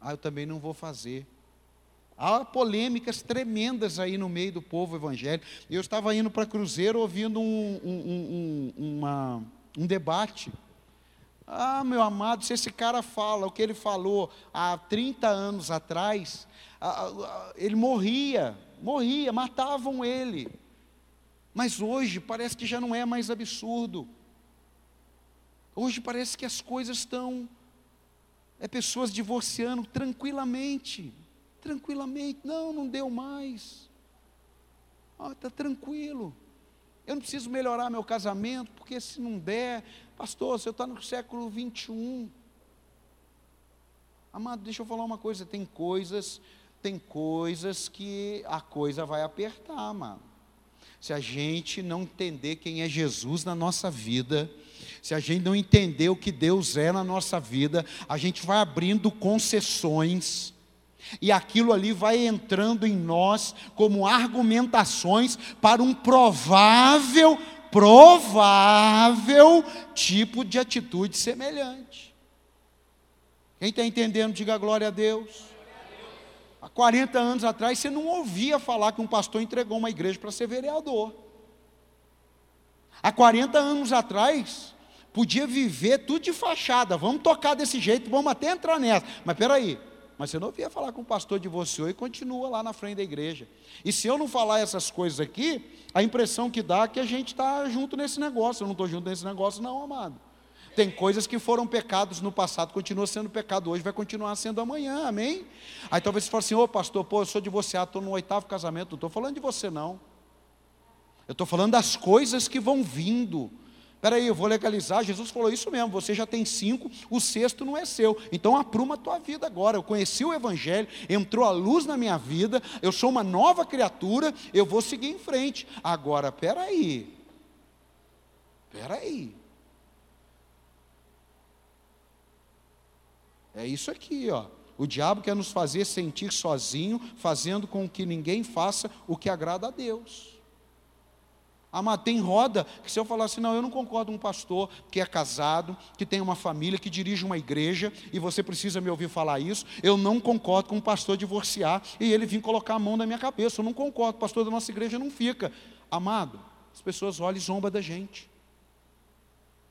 [0.00, 1.24] ah, eu também não vou fazer.
[2.16, 5.46] Há polêmicas tremendas aí no meio do povo evangélico.
[5.70, 9.44] Eu estava indo para Cruzeiro ouvindo um, um, um, uma,
[9.78, 10.52] um debate.
[11.46, 16.48] Ah, meu amado, se esse cara fala o que ele falou há 30 anos atrás,
[17.54, 20.48] ele morria, morria, matavam ele.
[21.54, 24.08] Mas hoje parece que já não é mais absurdo.
[25.80, 27.48] Hoje parece que as coisas estão.
[28.58, 31.14] É pessoas divorciando tranquilamente.
[31.60, 32.40] Tranquilamente.
[32.42, 33.88] Não, não deu mais.
[35.12, 36.34] Está ah, tá tranquilo.
[37.06, 39.84] Eu não preciso melhorar meu casamento, porque se não der,
[40.16, 42.28] pastor, você está no século 21.
[44.32, 46.40] Amado, deixa eu falar uma coisa, tem coisas,
[46.82, 50.22] tem coisas que a coisa vai apertar, mano.
[51.00, 54.50] Se a gente não entender quem é Jesus na nossa vida,
[55.02, 58.58] se a gente não entender o que Deus é na nossa vida, a gente vai
[58.58, 60.52] abrindo concessões,
[61.22, 67.38] e aquilo ali vai entrando em nós como argumentações para um provável,
[67.70, 69.64] provável
[69.94, 72.14] tipo de atitude semelhante.
[73.58, 75.48] Quem está entendendo, diga glória a Deus.
[76.60, 80.30] Há 40 anos atrás, você não ouvia falar que um pastor entregou uma igreja para
[80.30, 81.14] ser vereador.
[83.02, 84.74] Há 40 anos atrás,
[85.12, 89.06] podia viver tudo de fachada, vamos tocar desse jeito, vamos até entrar nessa.
[89.24, 89.78] Mas peraí,
[90.18, 93.02] mas você não ouvia falar com o pastor divorciou e continua lá na frente da
[93.04, 93.48] igreja.
[93.84, 97.04] E se eu não falar essas coisas aqui, a impressão que dá é que a
[97.04, 98.64] gente está junto nesse negócio.
[98.64, 100.20] Eu não estou junto nesse negócio, não, amado.
[100.74, 105.06] Tem coisas que foram pecados no passado, continua sendo pecado hoje, vai continuar sendo amanhã,
[105.06, 105.46] amém?
[105.90, 108.90] Aí talvez você fale assim, ô pastor, pô, eu sou divorciado, estou no oitavo casamento,
[108.90, 109.98] não estou falando de você não.
[111.28, 113.50] Eu estou falando das coisas que vão vindo.
[114.00, 115.04] Peraí, eu vou legalizar.
[115.04, 115.90] Jesus falou isso mesmo.
[115.90, 118.16] Você já tem cinco, o sexto não é seu.
[118.32, 119.76] Então apruma a tua vida agora.
[119.76, 124.32] Eu conheci o Evangelho, entrou a luz na minha vida, eu sou uma nova criatura,
[124.54, 125.68] eu vou seguir em frente.
[125.84, 127.14] Agora, peraí.
[128.72, 129.34] Peraí.
[133.54, 134.46] É isso aqui, ó.
[134.78, 139.66] O diabo quer nos fazer sentir sozinho, fazendo com que ninguém faça o que agrada
[139.66, 140.37] a Deus.
[141.70, 144.70] Amado, tem roda que se eu falar assim, não, eu não concordo com um pastor
[144.90, 148.88] que é casado, que tem uma família, que dirige uma igreja, e você precisa me
[148.88, 152.78] ouvir falar isso, eu não concordo com um pastor divorciar e ele vir colocar a
[152.78, 155.52] mão na minha cabeça, eu não concordo, pastor da nossa igreja não fica.
[155.90, 156.40] Amado,
[156.72, 158.30] as pessoas olham e zombam da gente.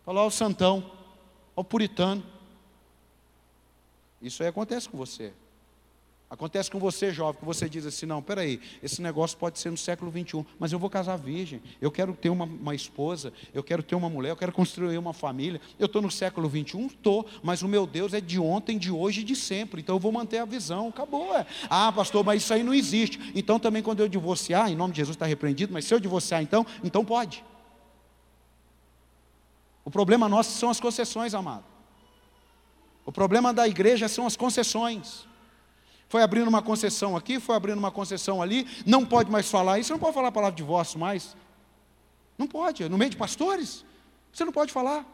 [0.05, 0.91] Fala, ó o santão,
[1.55, 2.23] ó o puritano.
[4.21, 5.33] Isso aí acontece com você.
[6.29, 9.77] Acontece com você, jovem, que você diz assim: não, peraí, esse negócio pode ser no
[9.77, 13.81] século 21, mas eu vou casar virgem, eu quero ter uma, uma esposa, eu quero
[13.81, 15.61] ter uma mulher, eu quero construir uma família.
[15.79, 16.87] Eu estou no século 21?
[16.87, 19.99] Estou, mas o meu Deus é de ontem, de hoje e de sempre, então eu
[19.99, 20.89] vou manter a visão.
[20.89, 21.33] Acabou.
[21.33, 21.45] É.
[21.69, 23.31] Ah, pastor, mas isso aí não existe.
[23.33, 26.41] Então também quando eu divorciar, em nome de Jesus está repreendido, mas se eu divorciar
[26.41, 27.41] então, então pode.
[29.85, 31.63] O problema nosso são as concessões, amado.
[33.05, 35.25] O problema da igreja são as concessões.
[36.07, 39.91] Foi abrindo uma concessão aqui, foi abrindo uma concessão ali, não pode mais falar isso,
[39.91, 41.35] não pode falar a palavra divórcio mais.
[42.37, 43.83] Não pode, no meio de pastores,
[44.31, 45.05] você não pode falar.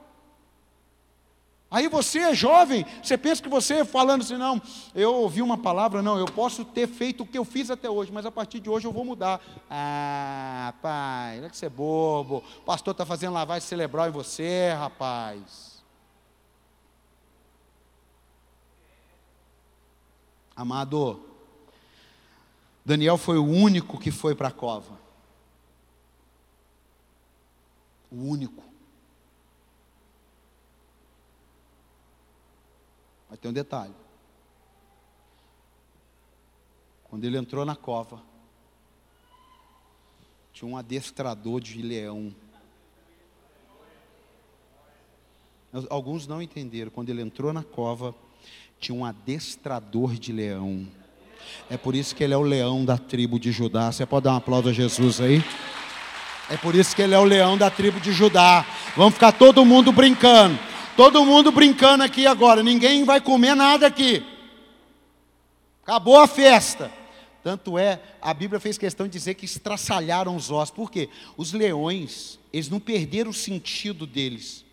[1.71, 4.61] Aí você é jovem, você pensa que você falando assim, não,
[4.93, 8.11] eu ouvi uma palavra, não, eu posso ter feito o que eu fiz até hoje,
[8.11, 9.41] mas a partir de hoje eu vou mudar.
[9.67, 14.11] Ah, pai, não é que você é bobo, o pastor está fazendo lavagem cerebral em
[14.11, 15.72] você, rapaz.
[20.55, 21.23] Amado,
[22.85, 24.99] Daniel foi o único que foi para a cova.
[28.11, 28.63] O único.
[33.29, 33.95] Mas tem um detalhe.
[37.05, 38.21] Quando ele entrou na cova,
[40.51, 42.35] tinha um adestrador de leão.
[45.89, 46.91] Alguns não entenderam.
[46.91, 48.13] Quando ele entrou na cova,
[48.83, 50.85] tinha um adestrador de leão.
[51.69, 53.89] É por isso que ele é o leão da tribo de Judá.
[53.89, 55.41] Você pode dar um aplauso a Jesus aí?
[56.49, 58.65] É por isso que ele é o leão da tribo de Judá.
[58.97, 60.59] Vamos ficar todo mundo brincando.
[60.97, 62.61] Todo mundo brincando aqui agora.
[62.61, 64.21] Ninguém vai comer nada aqui.
[65.81, 66.91] Acabou a festa.
[67.41, 70.75] Tanto é, a Bíblia fez questão de dizer que estraçalharam os ossos.
[70.75, 71.09] Por quê?
[71.37, 74.65] Os leões, eles não perderam o sentido deles.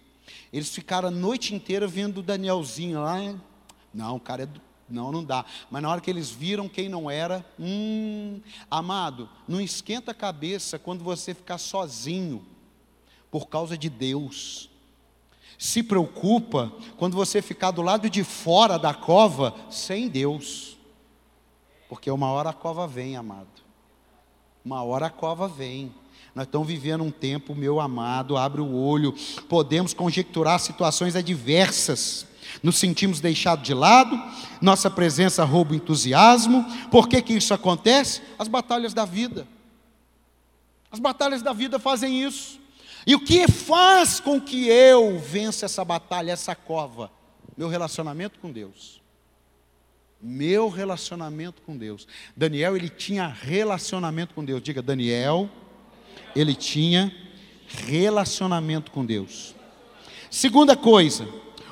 [0.52, 3.34] Eles ficaram a noite inteira vendo o Danielzinho lá,
[3.92, 4.46] não, o cara é.
[4.46, 4.60] Do...
[4.88, 5.44] Não, não dá.
[5.70, 10.80] Mas na hora que eles viram quem não era, hum, amado, não esquenta a cabeça
[10.80, 12.44] quando você ficar sozinho,
[13.30, 14.68] por causa de Deus.
[15.56, 20.76] Se preocupa quando você ficar do lado de fora da cova sem Deus.
[21.88, 23.46] Porque uma hora a cova vem, amado.
[24.64, 25.94] Uma hora a cova vem.
[26.34, 29.14] Nós estamos vivendo um tempo, meu amado, abre o olho.
[29.48, 32.26] Podemos conjecturar situações adversas
[32.62, 34.20] nos sentimos deixados de lado,
[34.60, 36.64] nossa presença rouba o entusiasmo.
[36.90, 38.22] Por que, que isso acontece?
[38.38, 39.46] As batalhas da vida.
[40.90, 42.58] As batalhas da vida fazem isso.
[43.06, 47.10] E o que faz com que eu vença essa batalha, essa cova?
[47.56, 49.00] Meu relacionamento com Deus.
[50.20, 52.06] Meu relacionamento com Deus.
[52.36, 54.62] Daniel, ele tinha relacionamento com Deus.
[54.62, 55.48] Diga, Daniel,
[56.36, 57.14] ele tinha
[57.66, 59.54] relacionamento com Deus.
[60.30, 61.26] Segunda coisa,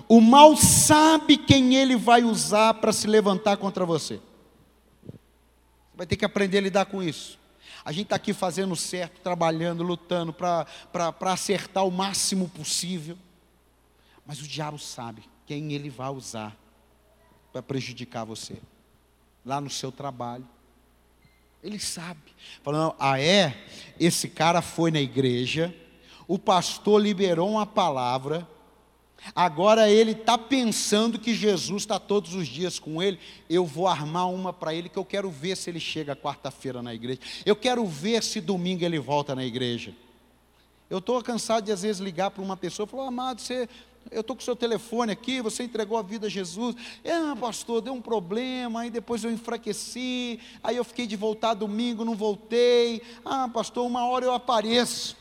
[0.08, 4.20] o mal sabe quem ele vai usar para se levantar contra você.
[5.94, 7.38] Vai ter que aprender a lidar com isso.
[7.84, 10.66] A gente está aqui fazendo certo, trabalhando, lutando para
[11.32, 13.18] acertar o máximo possível.
[14.24, 16.56] Mas o diabo sabe quem ele vai usar
[17.52, 18.56] para prejudicar você.
[19.44, 20.46] Lá no seu trabalho.
[21.62, 22.20] Ele sabe.
[22.62, 23.66] Falando, ah é?
[23.98, 25.74] Esse cara foi na igreja,
[26.26, 28.46] o pastor liberou uma palavra
[29.34, 33.18] Agora ele está pensando que Jesus está todos os dias com ele.
[33.48, 36.94] Eu vou armar uma para ele que eu quero ver se ele chega quarta-feira na
[36.94, 37.20] igreja.
[37.44, 39.94] Eu quero ver se domingo ele volta na igreja.
[40.88, 43.68] Eu estou cansado de às vezes ligar para uma pessoa e falar, amado, você,
[44.10, 46.74] eu estou com o seu telefone aqui, você entregou a vida a Jesus.
[47.04, 52.04] É, pastor, deu um problema, aí depois eu enfraqueci, aí eu fiquei de voltar domingo,
[52.04, 53.02] não voltei.
[53.24, 55.16] Ah, pastor, uma hora eu apareço.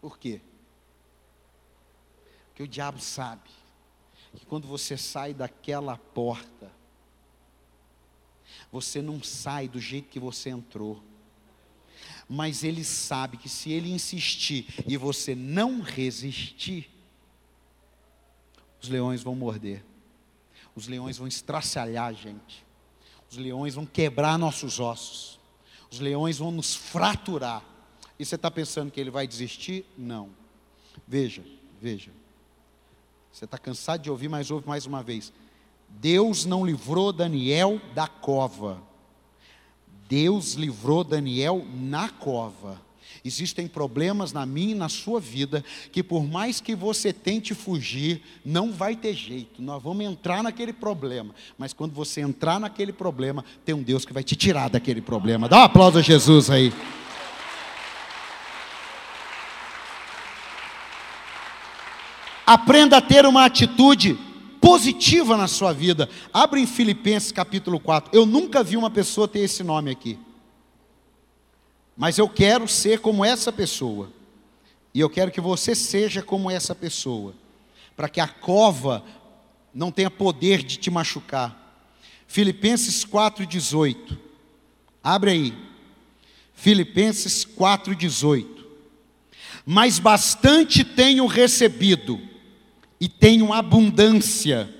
[0.00, 0.40] Por quê?
[2.54, 3.50] Que o diabo sabe
[4.34, 6.70] que quando você sai daquela porta,
[8.70, 11.02] você não sai do jeito que você entrou.
[12.28, 16.90] Mas ele sabe que se ele insistir e você não resistir,
[18.82, 19.84] os leões vão morder,
[20.74, 22.64] os leões vão estraçalhar a gente,
[23.30, 25.38] os leões vão quebrar nossos ossos,
[25.90, 27.64] os leões vão nos fraturar.
[28.18, 29.86] E você está pensando que ele vai desistir?
[29.96, 30.30] Não.
[31.06, 31.44] Veja,
[31.80, 32.12] veja.
[33.34, 35.32] Você está cansado de ouvir, mas ouve mais uma vez.
[35.88, 38.80] Deus não livrou Daniel da cova.
[40.08, 42.80] Deus livrou Daniel na cova.
[43.24, 48.22] Existem problemas na minha e na sua vida que, por mais que você tente fugir,
[48.44, 49.60] não vai ter jeito.
[49.60, 51.34] Nós vamos entrar naquele problema.
[51.58, 55.48] Mas quando você entrar naquele problema, tem um Deus que vai te tirar daquele problema.
[55.48, 56.72] Dá um aplauso a Jesus aí.
[62.46, 64.18] Aprenda a ter uma atitude
[64.60, 66.08] positiva na sua vida.
[66.32, 68.10] Abre em Filipenses capítulo 4.
[68.14, 70.18] Eu nunca vi uma pessoa ter esse nome aqui.
[71.96, 74.12] Mas eu quero ser como essa pessoa.
[74.92, 77.34] E eu quero que você seja como essa pessoa.
[77.96, 79.02] Para que a cova
[79.72, 81.82] não tenha poder de te machucar.
[82.26, 84.18] Filipenses 4,18.
[85.02, 85.58] Abre aí.
[86.52, 88.46] Filipenses 4,18.
[89.64, 92.33] Mas bastante tenho recebido
[93.00, 94.72] e tenho abundância.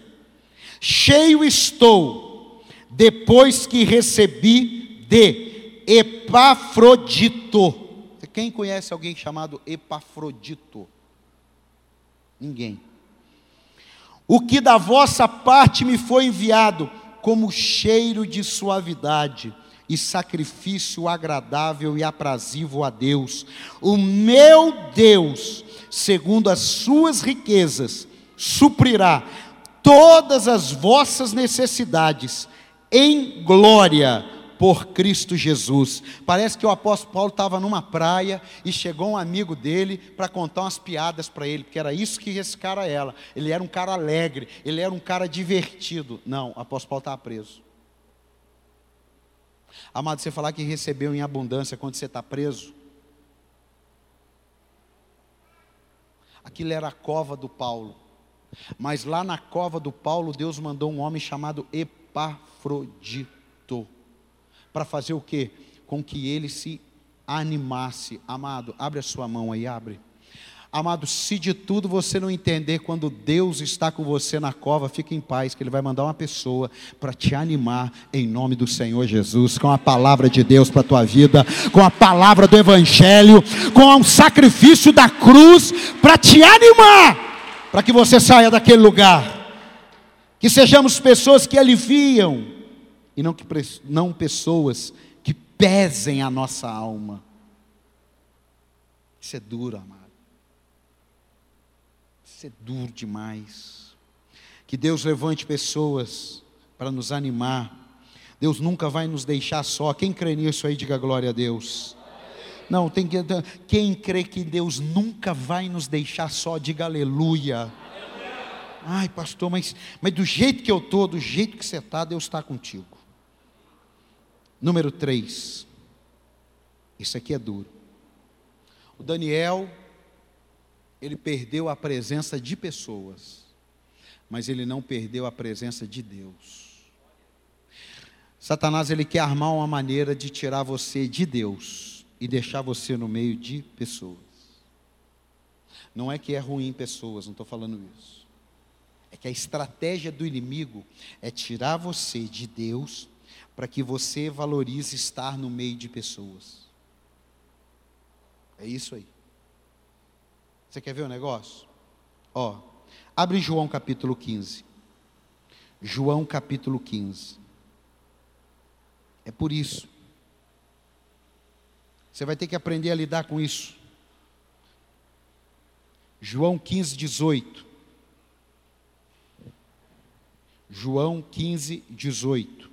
[0.80, 7.82] Cheio estou, depois que recebi de Epafrodito.
[8.32, 10.88] Quem conhece alguém chamado Epafrodito?
[12.40, 12.80] Ninguém.
[14.26, 16.90] O que da vossa parte me foi enviado,
[17.22, 19.54] como cheiro de suavidade
[19.88, 23.46] e sacrifício agradável e aprazível a Deus.
[23.80, 25.64] O meu Deus,
[25.94, 29.22] segundo as suas riquezas, suprirá
[29.80, 32.48] todas as vossas necessidades
[32.90, 34.24] em glória
[34.58, 36.02] por Cristo Jesus.
[36.26, 40.62] Parece que o apóstolo Paulo estava numa praia e chegou um amigo dele para contar
[40.62, 43.14] umas piadas para ele, porque era isso que esse cara era.
[43.36, 46.20] Ele era um cara alegre, ele era um cara divertido.
[46.26, 47.62] Não, o apóstolo Paulo estava preso.
[49.92, 52.74] Amado, você falar que recebeu em abundância quando você está preso.
[56.44, 57.96] Aquilo era a cova do Paulo.
[58.78, 63.24] Mas lá na cova do Paulo, Deus mandou um homem chamado Epafrodito.
[64.72, 65.50] Para fazer o quê?
[65.86, 66.80] Com que ele se
[67.26, 68.20] animasse.
[68.28, 69.98] Amado, abre a sua mão aí, abre.
[70.74, 75.14] Amado, se de tudo você não entender quando Deus está com você na cova, fique
[75.14, 76.68] em paz, que Ele vai mandar uma pessoa
[76.98, 80.84] para te animar em nome do Senhor Jesus, com a palavra de Deus para a
[80.84, 83.40] tua vida, com a palavra do Evangelho,
[83.72, 85.72] com um sacrifício da cruz
[86.02, 89.46] para te animar, para que você saia daquele lugar.
[90.40, 92.48] Que sejamos pessoas que aliviam
[93.16, 93.46] e não, que,
[93.84, 97.22] não pessoas que pesem a nossa alma.
[99.20, 100.03] Isso é duro, amado.
[102.44, 103.96] É duro demais.
[104.66, 106.42] Que Deus levante pessoas
[106.76, 107.74] para nos animar.
[108.38, 109.94] Deus nunca vai nos deixar só.
[109.94, 111.96] Quem crê nisso aí, diga glória a Deus.
[112.68, 113.16] Não, tem que,
[113.66, 117.72] quem crê que Deus nunca vai nos deixar só, diga aleluia.
[118.82, 122.24] Ai, pastor, mas, mas do jeito que eu estou, do jeito que você está, Deus
[122.24, 122.98] está contigo.
[124.60, 125.66] Número 3.
[126.98, 127.68] Isso aqui é duro.
[128.98, 129.66] O Daniel
[131.04, 133.44] ele perdeu a presença de pessoas,
[134.28, 136.64] mas ele não perdeu a presença de Deus.
[138.40, 143.06] Satanás ele quer armar uma maneira de tirar você de Deus e deixar você no
[143.06, 144.18] meio de pessoas.
[145.94, 148.26] Não é que é ruim pessoas, não estou falando isso.
[149.12, 150.84] É que a estratégia do inimigo
[151.22, 153.08] é tirar você de Deus
[153.54, 156.64] para que você valorize estar no meio de pessoas.
[158.58, 159.13] É isso aí.
[160.74, 161.68] Você quer ver o negócio?
[162.34, 162.58] Ó,
[163.16, 164.64] abre João capítulo 15.
[165.80, 167.38] João capítulo 15.
[169.24, 169.88] É por isso.
[172.12, 173.76] Você vai ter que aprender a lidar com isso.
[176.20, 177.64] João 15, 18.
[180.68, 182.68] João 15, 18.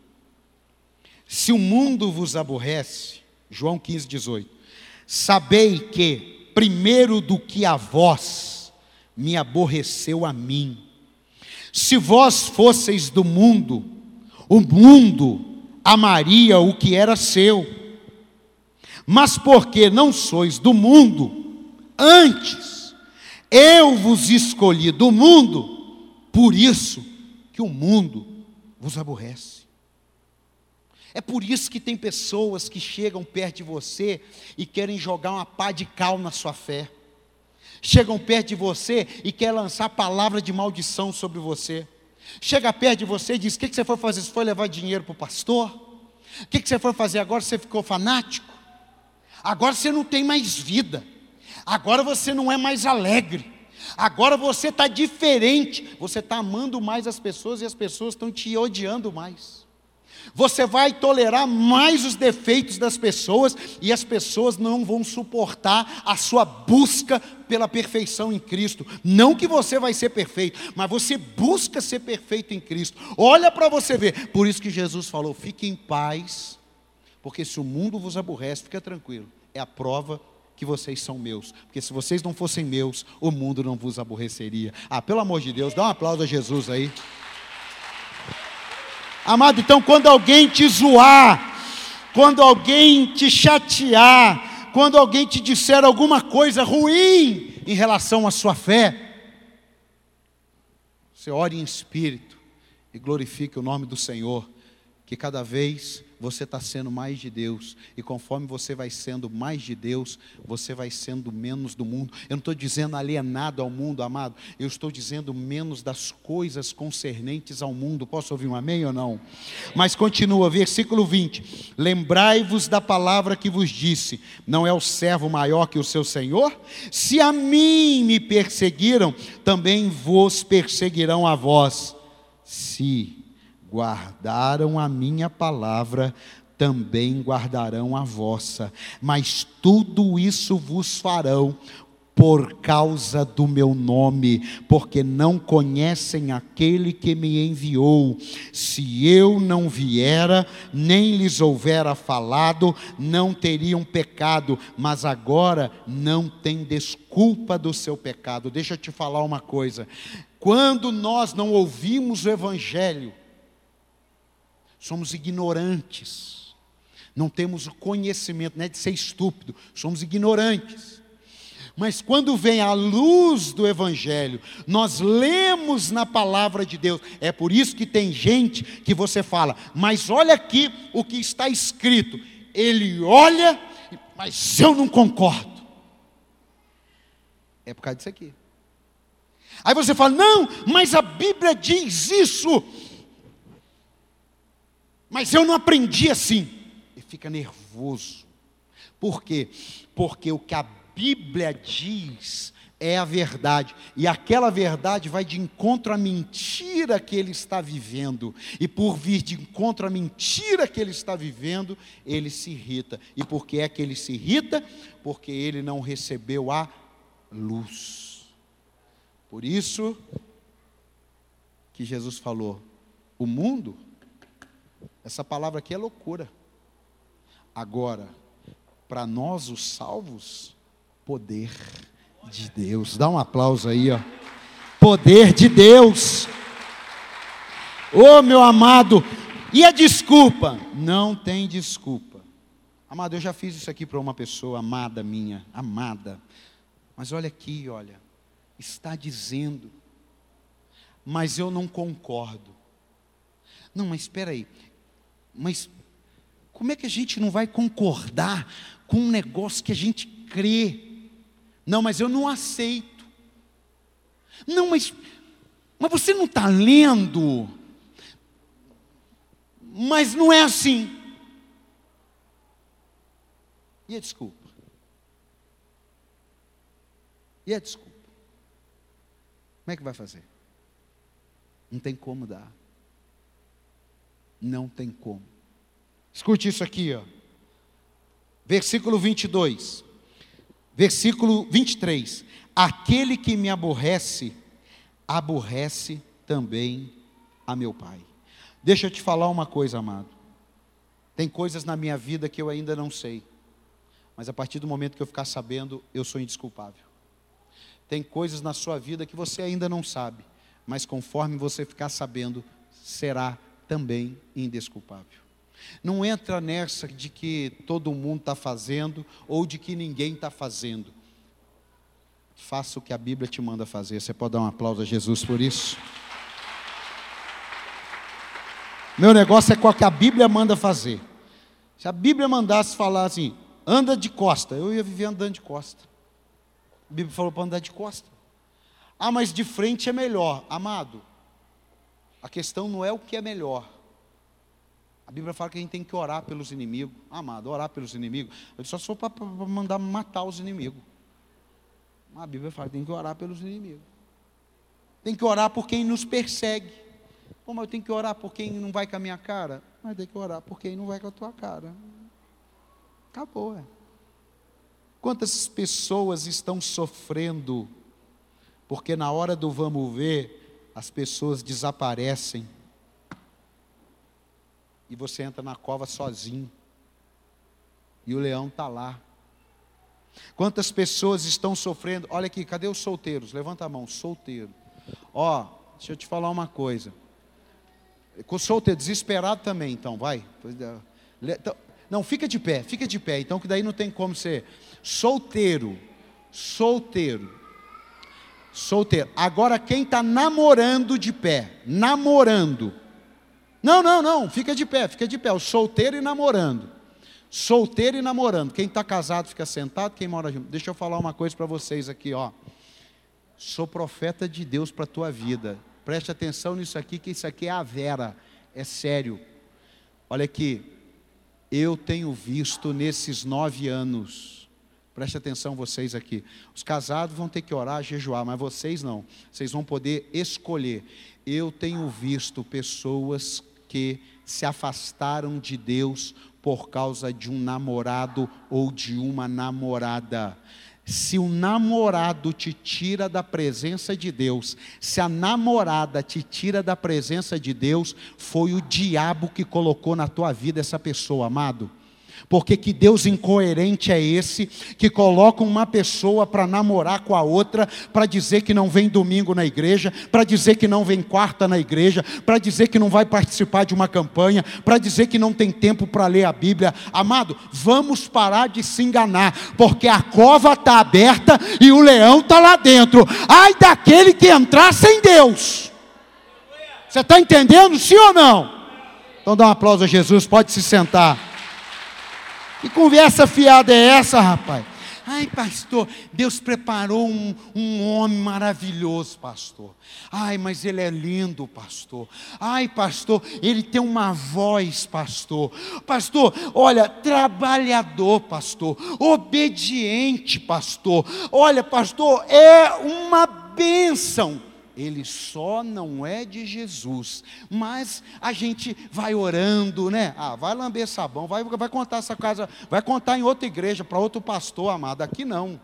[1.27, 4.49] Se o mundo vos aborrece, João 15, 18.
[5.05, 8.73] Sabei que primeiro do que a vós,
[9.15, 10.77] me aborreceu a mim.
[11.71, 13.83] Se vós fosseis do mundo,
[14.49, 15.41] o mundo
[15.83, 17.65] amaria o que era seu.
[19.05, 21.31] Mas porque não sois do mundo,
[21.97, 22.93] antes
[23.49, 27.03] eu vos escolhi do mundo, por isso
[27.51, 28.25] que o mundo
[28.79, 29.61] vos aborrece.
[31.14, 34.22] É por isso que tem pessoas que chegam perto de você
[34.57, 36.89] e querem jogar uma pá de cal na sua fé.
[37.82, 41.88] Chegam perto de você e querem lançar palavra de maldição sobre você.
[42.39, 44.22] Chega perto de você e diz: O que, você foi fazer?
[44.22, 45.70] Você foi levar dinheiro para o pastor?
[46.43, 47.41] O que, que você foi fazer agora?
[47.41, 48.47] Você ficou fanático?
[49.43, 51.03] Agora você não tem mais vida.
[51.66, 53.51] Agora você não é mais alegre.
[53.97, 58.55] Agora você está diferente, você está amando mais as pessoas e as pessoas estão te
[58.55, 59.61] odiando mais.
[60.34, 66.15] Você vai tolerar mais os defeitos das pessoas e as pessoas não vão suportar a
[66.15, 68.86] sua busca pela perfeição em Cristo.
[69.03, 72.97] Não que você vai ser perfeito, mas você busca ser perfeito em Cristo.
[73.17, 74.28] Olha para você ver.
[74.28, 76.57] Por isso que Jesus falou: fique em paz,
[77.22, 79.28] porque se o mundo vos aborrece, fica tranquilo.
[79.53, 80.19] É a prova
[80.55, 84.72] que vocês são meus, porque se vocês não fossem meus, o mundo não vos aborreceria.
[84.88, 86.91] Ah, pelo amor de Deus, dá um aplauso a Jesus aí.
[89.32, 91.55] Amado, então quando alguém te zoar,
[92.13, 98.53] quando alguém te chatear, quando alguém te disser alguma coisa ruim em relação à sua
[98.53, 99.21] fé,
[101.13, 102.38] você ore em espírito
[102.93, 104.49] e glorifique o nome do Senhor,
[105.05, 107.76] que cada vez você está sendo mais de Deus.
[107.97, 112.13] E conforme você vai sendo mais de Deus, você vai sendo menos do mundo.
[112.30, 114.36] Eu não estou dizendo alienado ao mundo, amado.
[114.59, 118.05] Eu estou dizendo menos das coisas concernentes ao mundo.
[118.05, 119.19] Posso ouvir um amém ou não?
[119.76, 125.65] Mas continua, versículo 20: Lembrai-vos da palavra que vos disse: Não é o servo maior
[125.65, 126.55] que o seu senhor?
[126.91, 129.11] Se a mim me perseguiram,
[129.43, 131.95] também vos perseguirão a vós.
[132.45, 133.20] Se
[133.72, 136.13] guardaram a minha palavra,
[136.57, 138.72] também guardarão a vossa.
[139.01, 141.57] Mas tudo isso vos farão
[142.13, 148.17] por causa do meu nome, porque não conhecem aquele que me enviou.
[148.53, 156.63] Se eu não viera, nem lhes houvera falado, não teriam pecado, mas agora não tem
[156.63, 158.51] desculpa do seu pecado.
[158.51, 159.88] Deixa eu te falar uma coisa.
[160.39, 163.13] Quando nós não ouvimos o evangelho,
[164.82, 166.55] somos ignorantes,
[167.15, 170.99] não temos o conhecimento, não é de ser estúpido, somos ignorantes.
[171.77, 176.99] Mas quando vem a luz do Evangelho, nós lemos na palavra de Deus.
[177.21, 181.47] É por isso que tem gente que você fala, mas olha aqui o que está
[181.47, 182.19] escrito.
[182.53, 183.59] Ele olha,
[184.17, 185.61] mas eu não concordo.
[187.65, 188.34] É por causa disso aqui.
[189.63, 192.63] Aí você fala, não, mas a Bíblia diz isso
[195.12, 196.49] mas eu não aprendi assim.
[196.95, 198.26] E fica nervoso.
[198.97, 199.49] Por quê?
[199.93, 200.64] Porque o que a
[200.95, 207.30] Bíblia diz é a verdade, e aquela verdade vai de encontro à mentira que ele
[207.30, 212.49] está vivendo, e por vir de encontro à mentira que ele está vivendo, ele se
[212.49, 212.99] irrita.
[213.16, 214.64] E por que é que ele se irrita?
[215.03, 216.68] Porque ele não recebeu a
[217.32, 218.26] luz.
[219.30, 219.95] Por isso
[221.74, 222.59] que Jesus falou:
[223.20, 223.78] o mundo
[225.03, 226.29] essa palavra aqui é loucura.
[227.53, 228.07] Agora,
[228.87, 230.55] para nós os salvos,
[231.05, 231.51] poder
[232.29, 232.97] de Deus.
[232.97, 233.99] Dá um aplauso aí, ó.
[234.79, 236.27] Poder de Deus.
[237.93, 239.03] Oh, meu amado,
[239.53, 240.57] e a desculpa?
[240.73, 242.21] Não tem desculpa.
[242.89, 246.19] Amado, eu já fiz isso aqui para uma pessoa amada minha, amada.
[246.95, 247.99] Mas olha aqui, olha,
[248.57, 249.69] está dizendo,
[251.05, 252.51] mas eu não concordo.
[253.73, 254.47] Não, mas espera aí,
[255.34, 255.69] mas
[256.51, 258.47] como é que a gente não vai concordar
[258.86, 260.79] com um negócio que a gente crê?
[261.65, 263.05] Não, mas eu não aceito.
[264.45, 264.93] Não, mas,
[265.79, 267.49] mas você não está lendo.
[269.61, 271.01] Mas não é assim.
[273.88, 274.49] E a desculpa?
[277.45, 277.91] E a desculpa?
[279.65, 280.23] Como é que vai fazer?
[281.71, 282.51] Não tem como dar.
[284.41, 285.21] Não tem como.
[286.11, 287.03] Escute isso aqui, ó.
[288.45, 289.83] Versículo 22.
[290.75, 292.25] Versículo 23.
[292.55, 294.33] Aquele que me aborrece,
[295.07, 296.91] aborrece também
[297.45, 297.99] a meu Pai.
[298.63, 300.09] Deixa eu te falar uma coisa, amado.
[301.15, 303.23] Tem coisas na minha vida que eu ainda não sei.
[304.15, 306.83] Mas a partir do momento que eu ficar sabendo, eu sou indesculpável.
[307.87, 310.23] Tem coisas na sua vida que você ainda não sabe,
[310.65, 313.37] mas conforme você ficar sabendo, será
[313.72, 315.22] também indesculpável.
[315.82, 320.93] Não entra nessa de que todo mundo está fazendo ou de que ninguém está fazendo.
[322.36, 324.01] Faça o que a Bíblia te manda fazer.
[324.01, 325.78] Você pode dar um aplauso a Jesus por isso?
[328.97, 330.99] Meu negócio é o que a Bíblia manda fazer.
[331.78, 333.34] Se a Bíblia mandasse falar assim,
[333.65, 335.86] anda de costa, eu ia viver andando de costa.
[336.89, 338.09] A Bíblia falou para andar de costa.
[338.99, 340.43] Ah, mas de frente é melhor.
[340.49, 341.01] Amado,
[342.22, 343.69] a questão não é o que é melhor.
[345.05, 346.95] A Bíblia fala que a gente tem que orar pelos inimigos.
[347.09, 348.36] Amado, orar pelos inimigos.
[348.57, 350.82] Eu só sou para mandar matar os inimigos.
[352.15, 353.82] A Bíblia fala: tem que orar pelos inimigos.
[355.03, 356.72] Tem que orar por quem nos persegue.
[357.45, 359.63] Como eu tenho que orar por quem não vai com a minha cara?
[359.84, 361.74] Mas tem que orar por quem não vai com a tua cara.
[363.11, 363.63] Acabou, é.
[365.01, 367.67] Quantas pessoas estão sofrendo
[368.72, 370.40] porque na hora do vamos ver,
[370.74, 372.47] as pessoas desaparecem
[374.89, 376.51] e você entra na cova sozinho
[378.05, 378.99] e o leão está lá.
[380.36, 382.07] Quantas pessoas estão sofrendo?
[382.09, 383.32] Olha aqui, cadê os solteiros?
[383.32, 384.53] Levanta a mão, solteiro.
[385.13, 385.47] Ó,
[385.78, 386.93] deixa eu te falar uma coisa.
[388.28, 390.24] Com solteiro, desesperado também, então, vai.
[390.43, 390.82] É.
[391.22, 391.55] Então,
[391.89, 394.45] não, fica de pé, fica de pé, então que daí não tem como ser.
[394.84, 395.78] Solteiro,
[396.32, 397.40] solteiro,
[398.51, 399.09] solteiro.
[399.15, 402.73] Agora quem está namorando de pé, namorando.
[403.61, 405.31] Não, não, não, fica de pé, fica de pé.
[405.31, 406.69] O solteiro e namorando.
[407.29, 408.51] Solteiro e namorando.
[408.51, 410.49] Quem está casado fica sentado, quem mora junto.
[410.49, 412.31] Deixa eu falar uma coisa para vocês aqui, ó.
[413.37, 415.57] Sou profeta de Deus para a tua vida.
[415.85, 418.15] Preste atenção nisso aqui, que isso aqui é a vera.
[418.53, 419.19] É sério.
[420.09, 420.63] Olha aqui.
[421.51, 424.40] Eu tenho visto nesses nove anos.
[424.93, 426.23] Preste atenção vocês aqui.
[426.53, 429.05] Os casados vão ter que orar, jejuar, mas vocês não.
[429.31, 430.83] Vocês vão poder escolher.
[431.25, 438.71] Eu tenho visto pessoas que se afastaram de Deus por causa de um namorado ou
[438.71, 440.37] de uma namorada.
[440.83, 446.75] Se o namorado te tira da presença de Deus, se a namorada te tira da
[446.75, 451.69] presença de Deus, foi o diabo que colocou na tua vida essa pessoa, amado.
[452.32, 454.45] Porque que Deus incoerente é esse
[454.77, 459.36] que coloca uma pessoa para namorar com a outra, para dizer que não vem domingo
[459.36, 463.03] na igreja, para dizer que não vem quarta na igreja, para dizer que não vai
[463.03, 466.73] participar de uma campanha, para dizer que não tem tempo para ler a Bíblia.
[466.93, 472.39] Amado, vamos parar de se enganar, porque a cova está aberta e o leão está
[472.39, 473.05] lá dentro.
[473.27, 475.69] Ai daquele que entrar sem Deus.
[476.88, 478.49] Você está entendendo, sim ou não?
[479.21, 481.30] Então dá um aplauso a Jesus, pode se sentar.
[482.62, 484.64] Que conversa fiada é essa, rapaz?
[485.05, 489.76] Ai, pastor, Deus preparou um, um, homem maravilhoso, pastor.
[490.12, 492.07] Ai, mas ele é lindo, pastor.
[492.39, 495.51] Ai, pastor, ele tem uma voz, pastor.
[495.88, 498.78] Pastor, olha, trabalhador, pastor.
[498.99, 501.03] Obediente, pastor.
[501.32, 507.24] Olha, pastor, é uma bênção ele só não é de Jesus.
[507.49, 510.13] Mas a gente vai orando, né?
[510.17, 513.99] Ah, vai lamber sabão, vai, vai contar essa casa, vai contar em outra igreja, para
[513.99, 515.01] outro pastor, amado.
[515.01, 515.59] Aqui não.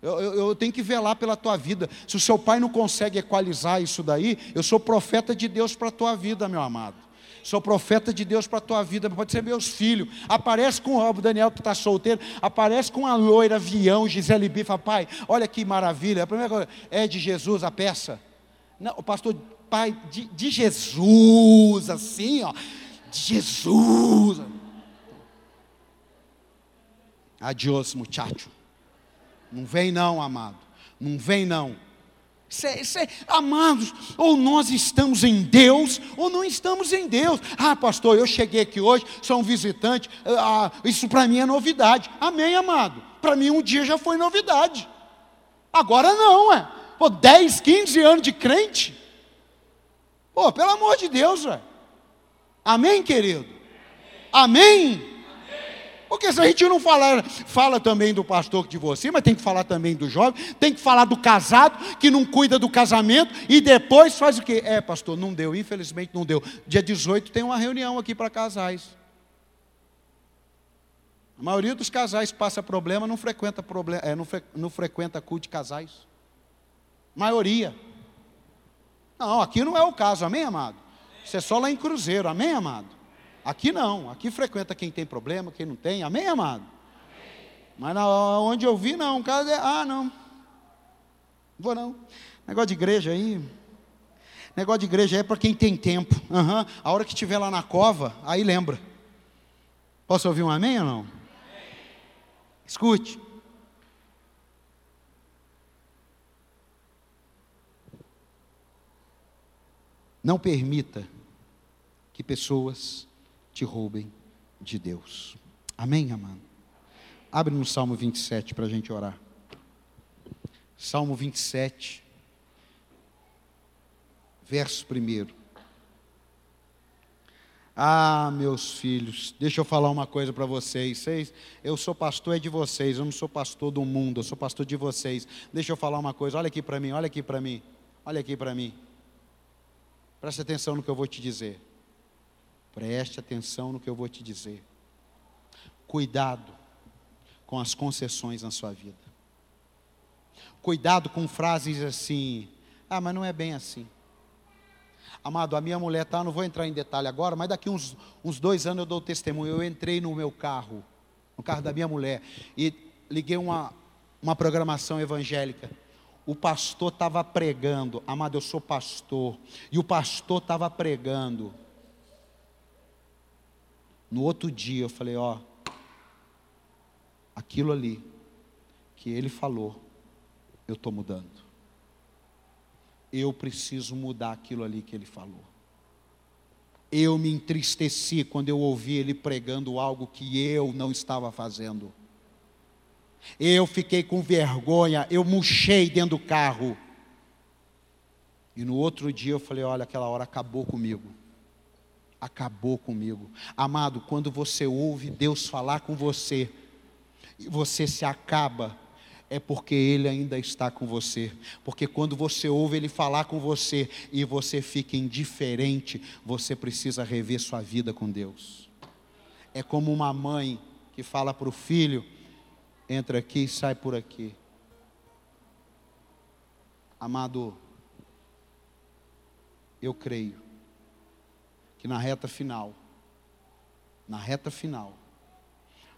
[0.00, 1.88] Eu, eu, eu, tenho que velar pela tua vida.
[2.06, 5.88] Se o seu pai não consegue equalizar isso daí, eu sou profeta de Deus para
[5.88, 7.03] a tua vida, meu amado.
[7.44, 10.08] Sou profeta de Deus para a tua vida, pode ser meus filhos.
[10.26, 15.06] Aparece com o Daniel que está solteiro, aparece com a loira avião, Gisele Bifa, pai,
[15.28, 16.22] olha que maravilha.
[16.22, 18.18] A primeira coisa, é de Jesus a peça.
[18.80, 19.36] Não, o pastor,
[19.68, 22.54] pai, de, de Jesus, assim, ó,
[23.12, 24.40] de Jesus.
[27.38, 28.48] Adiós, muchacho.
[29.52, 30.56] Não vem não, amado.
[30.98, 31.76] Não vem não.
[32.54, 37.40] Cê, cê, amados, ou nós estamos em Deus, ou não estamos em Deus.
[37.58, 42.08] Ah, pastor, eu cheguei aqui hoje, sou um visitante, ah, isso para mim é novidade.
[42.20, 43.02] Amém, amado?
[43.20, 44.88] Para mim um dia já foi novidade.
[45.72, 46.68] Agora não, é.
[46.96, 48.96] Pô, 10, 15 anos de crente.
[50.32, 51.60] Pô, pelo amor de Deus, velho.
[52.64, 53.46] Amém, querido?
[54.32, 55.13] Amém?
[56.14, 59.42] Porque se a gente não falar, fala também do pastor de você, mas tem que
[59.42, 63.60] falar também do jovem, tem que falar do casado que não cuida do casamento e
[63.60, 64.62] depois faz o quê?
[64.64, 66.40] É, pastor, não deu, infelizmente não deu.
[66.68, 68.96] Dia 18 tem uma reunião aqui para casais.
[71.36, 75.42] A maioria dos casais passa problema, não frequenta problema, é, não, fre, não frequenta culto
[75.42, 76.06] de casais.
[77.12, 77.74] Maioria.
[79.18, 80.76] Não, aqui não é o caso, amém, amado?
[81.24, 82.86] Isso é só lá em Cruzeiro, amém, amado?
[83.44, 86.64] Aqui não, aqui frequenta quem tem problema, quem não tem, amém, amado?
[87.76, 87.94] Amém.
[87.94, 90.10] Mas onde eu vi, não, caso é, ah, não,
[91.58, 91.94] vou não.
[92.46, 93.38] Negócio de igreja aí,
[94.56, 96.14] negócio de igreja é para quem tem tempo.
[96.30, 96.64] Uhum.
[96.82, 98.80] A hora que estiver lá na cova, aí lembra.
[100.06, 101.00] Posso ouvir um amém ou não?
[101.00, 101.10] Amém.
[102.66, 103.20] Escute.
[110.22, 111.06] Não permita
[112.14, 113.06] que pessoas
[113.54, 114.12] te roubem
[114.60, 115.36] de Deus.
[115.78, 116.40] Amém, amado?
[117.30, 119.18] Abre no Salmo 27 para a gente orar.
[120.76, 122.04] Salmo 27,
[124.46, 125.26] verso 1.
[127.76, 130.98] Ah, meus filhos, deixa eu falar uma coisa para vocês.
[130.98, 131.32] vocês.
[131.62, 134.66] Eu sou pastor é de vocês, eu não sou pastor do mundo, eu sou pastor
[134.66, 135.26] de vocês.
[135.52, 137.62] Deixa eu falar uma coisa, olha aqui para mim, olha aqui para mim,
[138.04, 138.72] olha aqui para mim.
[140.20, 141.60] Preste atenção no que eu vou te dizer.
[142.74, 144.62] Preste atenção no que eu vou te dizer.
[145.86, 146.52] Cuidado
[147.46, 148.96] com as concessões na sua vida.
[150.60, 152.48] Cuidado com frases assim,
[152.90, 153.86] ah, mas não é bem assim.
[155.22, 158.40] Amado, a minha mulher tá, não vou entrar em detalhe agora, mas daqui uns, uns
[158.40, 159.52] dois anos eu dou testemunho.
[159.52, 160.84] Eu entrei no meu carro,
[161.36, 162.22] no carro da minha mulher,
[162.56, 162.74] e
[163.08, 163.72] liguei uma,
[164.20, 165.70] uma programação evangélica.
[166.26, 169.38] O pastor estava pregando, amado, eu sou pastor,
[169.70, 171.54] e o pastor estava pregando.
[174.14, 175.38] No outro dia eu falei, ó,
[177.34, 178.02] aquilo ali
[178.96, 179.82] que ele falou,
[180.66, 181.44] eu estou mudando
[183.20, 185.44] eu preciso mudar aquilo ali que ele falou.
[186.90, 191.92] Eu me entristeci quando eu ouvi ele pregando algo que eu não estava fazendo.
[193.38, 196.76] Eu fiquei com vergonha, eu murchei dentro do carro.
[198.56, 201.08] E no outro dia eu falei: olha, aquela hora acabou comigo.
[202.24, 203.30] Acabou comigo.
[203.54, 206.50] Amado, quando você ouve Deus falar com você,
[207.38, 208.78] e você se acaba
[209.28, 211.30] é porque Ele ainda está com você.
[211.62, 217.38] Porque quando você ouve Ele falar com você e você fica indiferente, você precisa rever
[217.38, 218.70] sua vida com Deus.
[219.52, 220.58] É como uma mãe
[220.94, 222.02] que fala para o filho:
[222.88, 224.34] entra aqui e sai por aqui.
[226.98, 227.54] Amado,
[229.82, 230.43] eu creio
[231.84, 232.74] que na reta final,
[234.08, 234.96] na reta final,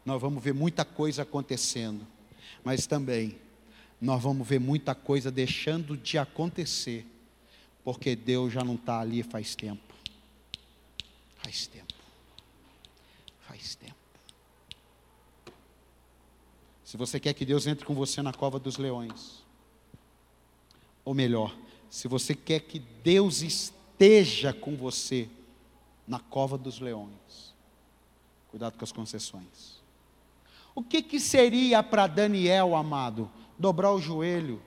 [0.04, 2.04] nós vamos ver muita coisa acontecendo
[2.64, 3.38] mas também
[4.00, 7.06] nós vamos ver muita coisa deixando de acontecer,
[7.84, 9.94] porque Deus já não está ali faz tempo.
[11.36, 11.94] Faz tempo.
[13.42, 13.94] Faz tempo.
[16.82, 19.44] Se você quer que Deus entre com você na cova dos leões,
[21.04, 21.56] ou melhor,
[21.88, 25.30] se você quer que Deus esteja com você
[26.06, 27.54] na cova dos leões,
[28.48, 29.82] cuidado com as concessões.
[30.74, 33.30] O que, que seria para Daniel, amado?
[33.58, 34.60] Dobrar o joelho,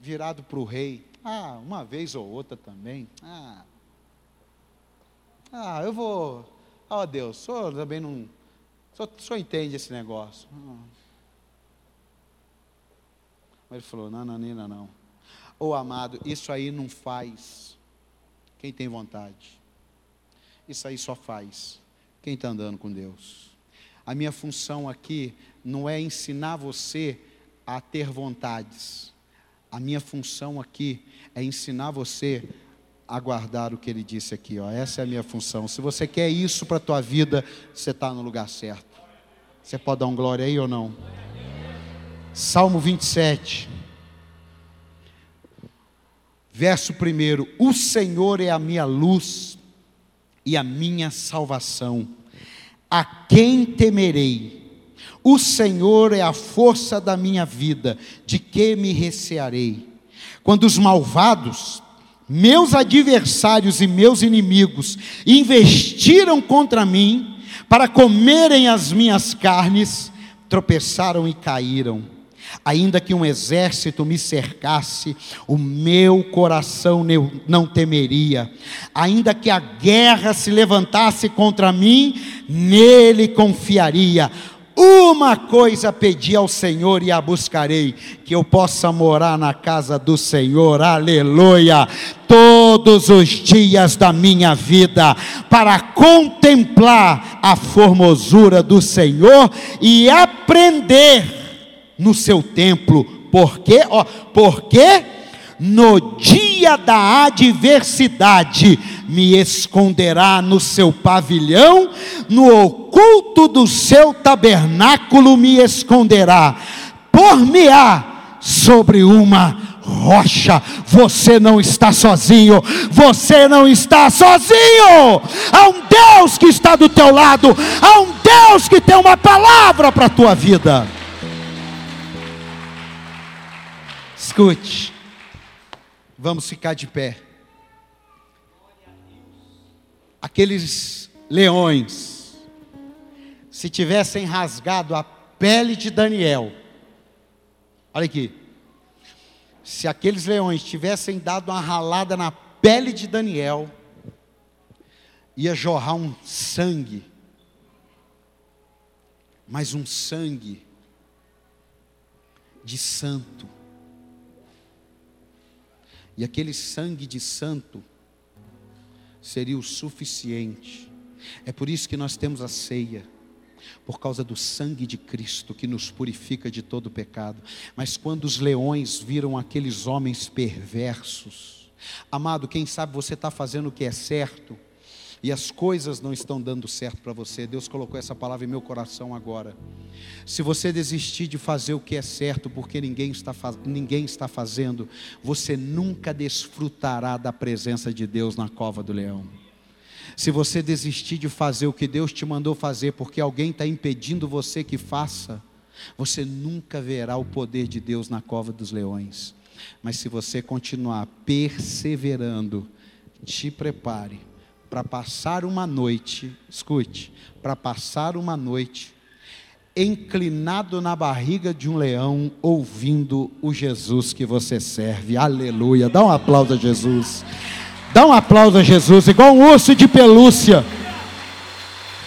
[0.00, 1.06] virado para o rei.
[1.24, 3.08] Ah, uma vez ou outra também.
[3.22, 3.64] Ah,
[5.52, 6.52] ah eu vou.
[6.90, 8.28] Oh Deus, senhor também não.
[8.98, 10.48] O senhor, entende esse negócio.
[10.52, 10.98] Ah.
[13.70, 14.90] Mas ele falou: não, não, não, não.
[15.60, 17.76] Ô oh, amado, isso aí não faz
[18.58, 19.57] quem tem vontade.
[20.68, 21.80] Isso aí só faz
[22.20, 23.50] quem está andando com Deus.
[24.04, 27.18] A minha função aqui não é ensinar você
[27.66, 29.12] a ter vontades.
[29.70, 31.02] A minha função aqui
[31.34, 32.46] é ensinar você
[33.06, 34.58] a guardar o que ele disse aqui.
[34.58, 34.70] Ó.
[34.70, 35.66] Essa é a minha função.
[35.66, 37.42] Se você quer isso para a tua vida,
[37.72, 39.00] você está no lugar certo.
[39.62, 40.94] Você pode dar um glória aí ou não?
[42.34, 43.68] Salmo 27.
[46.52, 46.96] Verso 1:
[47.58, 49.57] O Senhor é a minha luz
[50.48, 52.08] e a minha salvação
[52.90, 54.80] a quem temerei?
[55.22, 59.86] O Senhor é a força da minha vida, de que me recearei?
[60.42, 61.82] Quando os malvados,
[62.26, 64.96] meus adversários e meus inimigos,
[65.26, 67.36] investiram contra mim
[67.68, 70.10] para comerem as minhas carnes,
[70.48, 72.17] tropeçaram e caíram
[72.64, 77.04] Ainda que um exército me cercasse, o meu coração
[77.46, 78.50] não temeria.
[78.94, 84.30] Ainda que a guerra se levantasse contra mim, nele confiaria.
[84.80, 87.92] Uma coisa pedi ao Senhor e a buscarei:
[88.24, 91.88] que eu possa morar na casa do Senhor, aleluia,
[92.28, 95.16] todos os dias da minha vida,
[95.50, 101.47] para contemplar a formosura do Senhor e aprender
[101.98, 103.04] no seu templo.
[103.30, 103.84] Por quê?
[103.88, 105.04] Ó, porque
[105.58, 108.78] no dia da adversidade
[109.08, 111.90] me esconderá no seu pavilhão,
[112.28, 116.56] no oculto do seu tabernáculo me esconderá.
[117.10, 118.04] Por-me-á
[118.40, 120.62] sobre uma rocha.
[120.86, 122.62] Você não está sozinho.
[122.90, 125.20] Você não está sozinho.
[125.50, 127.56] Há um Deus que está do teu lado.
[127.80, 130.97] Há um Deus que tem uma palavra para a tua vida.
[134.38, 134.94] Escute,
[136.16, 137.20] vamos ficar de pé.
[140.22, 142.36] Aqueles leões,
[143.50, 146.52] se tivessem rasgado a pele de Daniel,
[147.92, 148.32] olha aqui,
[149.64, 153.68] se aqueles leões tivessem dado uma ralada na pele de Daniel,
[155.36, 157.04] ia jorrar um sangue,
[159.48, 160.64] mas um sangue
[162.62, 163.57] de santo.
[166.18, 167.80] E aquele sangue de santo
[169.22, 170.90] seria o suficiente.
[171.46, 173.06] É por isso que nós temos a ceia
[173.86, 177.40] por causa do sangue de Cristo que nos purifica de todo pecado.
[177.76, 181.70] Mas quando os leões viram aqueles homens perversos,
[182.10, 184.58] amado, quem sabe você está fazendo o que é certo,
[185.22, 187.46] e as coisas não estão dando certo para você.
[187.46, 189.56] Deus colocou essa palavra em meu coração agora.
[190.24, 194.88] Se você desistir de fazer o que é certo, porque ninguém está, ninguém está fazendo,
[195.22, 199.24] você nunca desfrutará da presença de Deus na cova do leão.
[200.16, 204.26] Se você desistir de fazer o que Deus te mandou fazer, porque alguém está impedindo
[204.26, 205.42] você que faça,
[205.96, 209.34] você nunca verá o poder de Deus na cova dos leões.
[209.82, 212.68] Mas se você continuar perseverando,
[213.24, 214.27] te prepare
[214.68, 217.12] para passar uma noite, escute,
[217.42, 218.92] para passar uma noite
[219.76, 225.16] inclinado na barriga de um leão, ouvindo o Jesus que você serve.
[225.16, 225.88] Aleluia.
[225.88, 227.24] Dá um aplauso a Jesus.
[227.94, 230.64] Dá um aplauso a Jesus, igual um urso de pelúcia.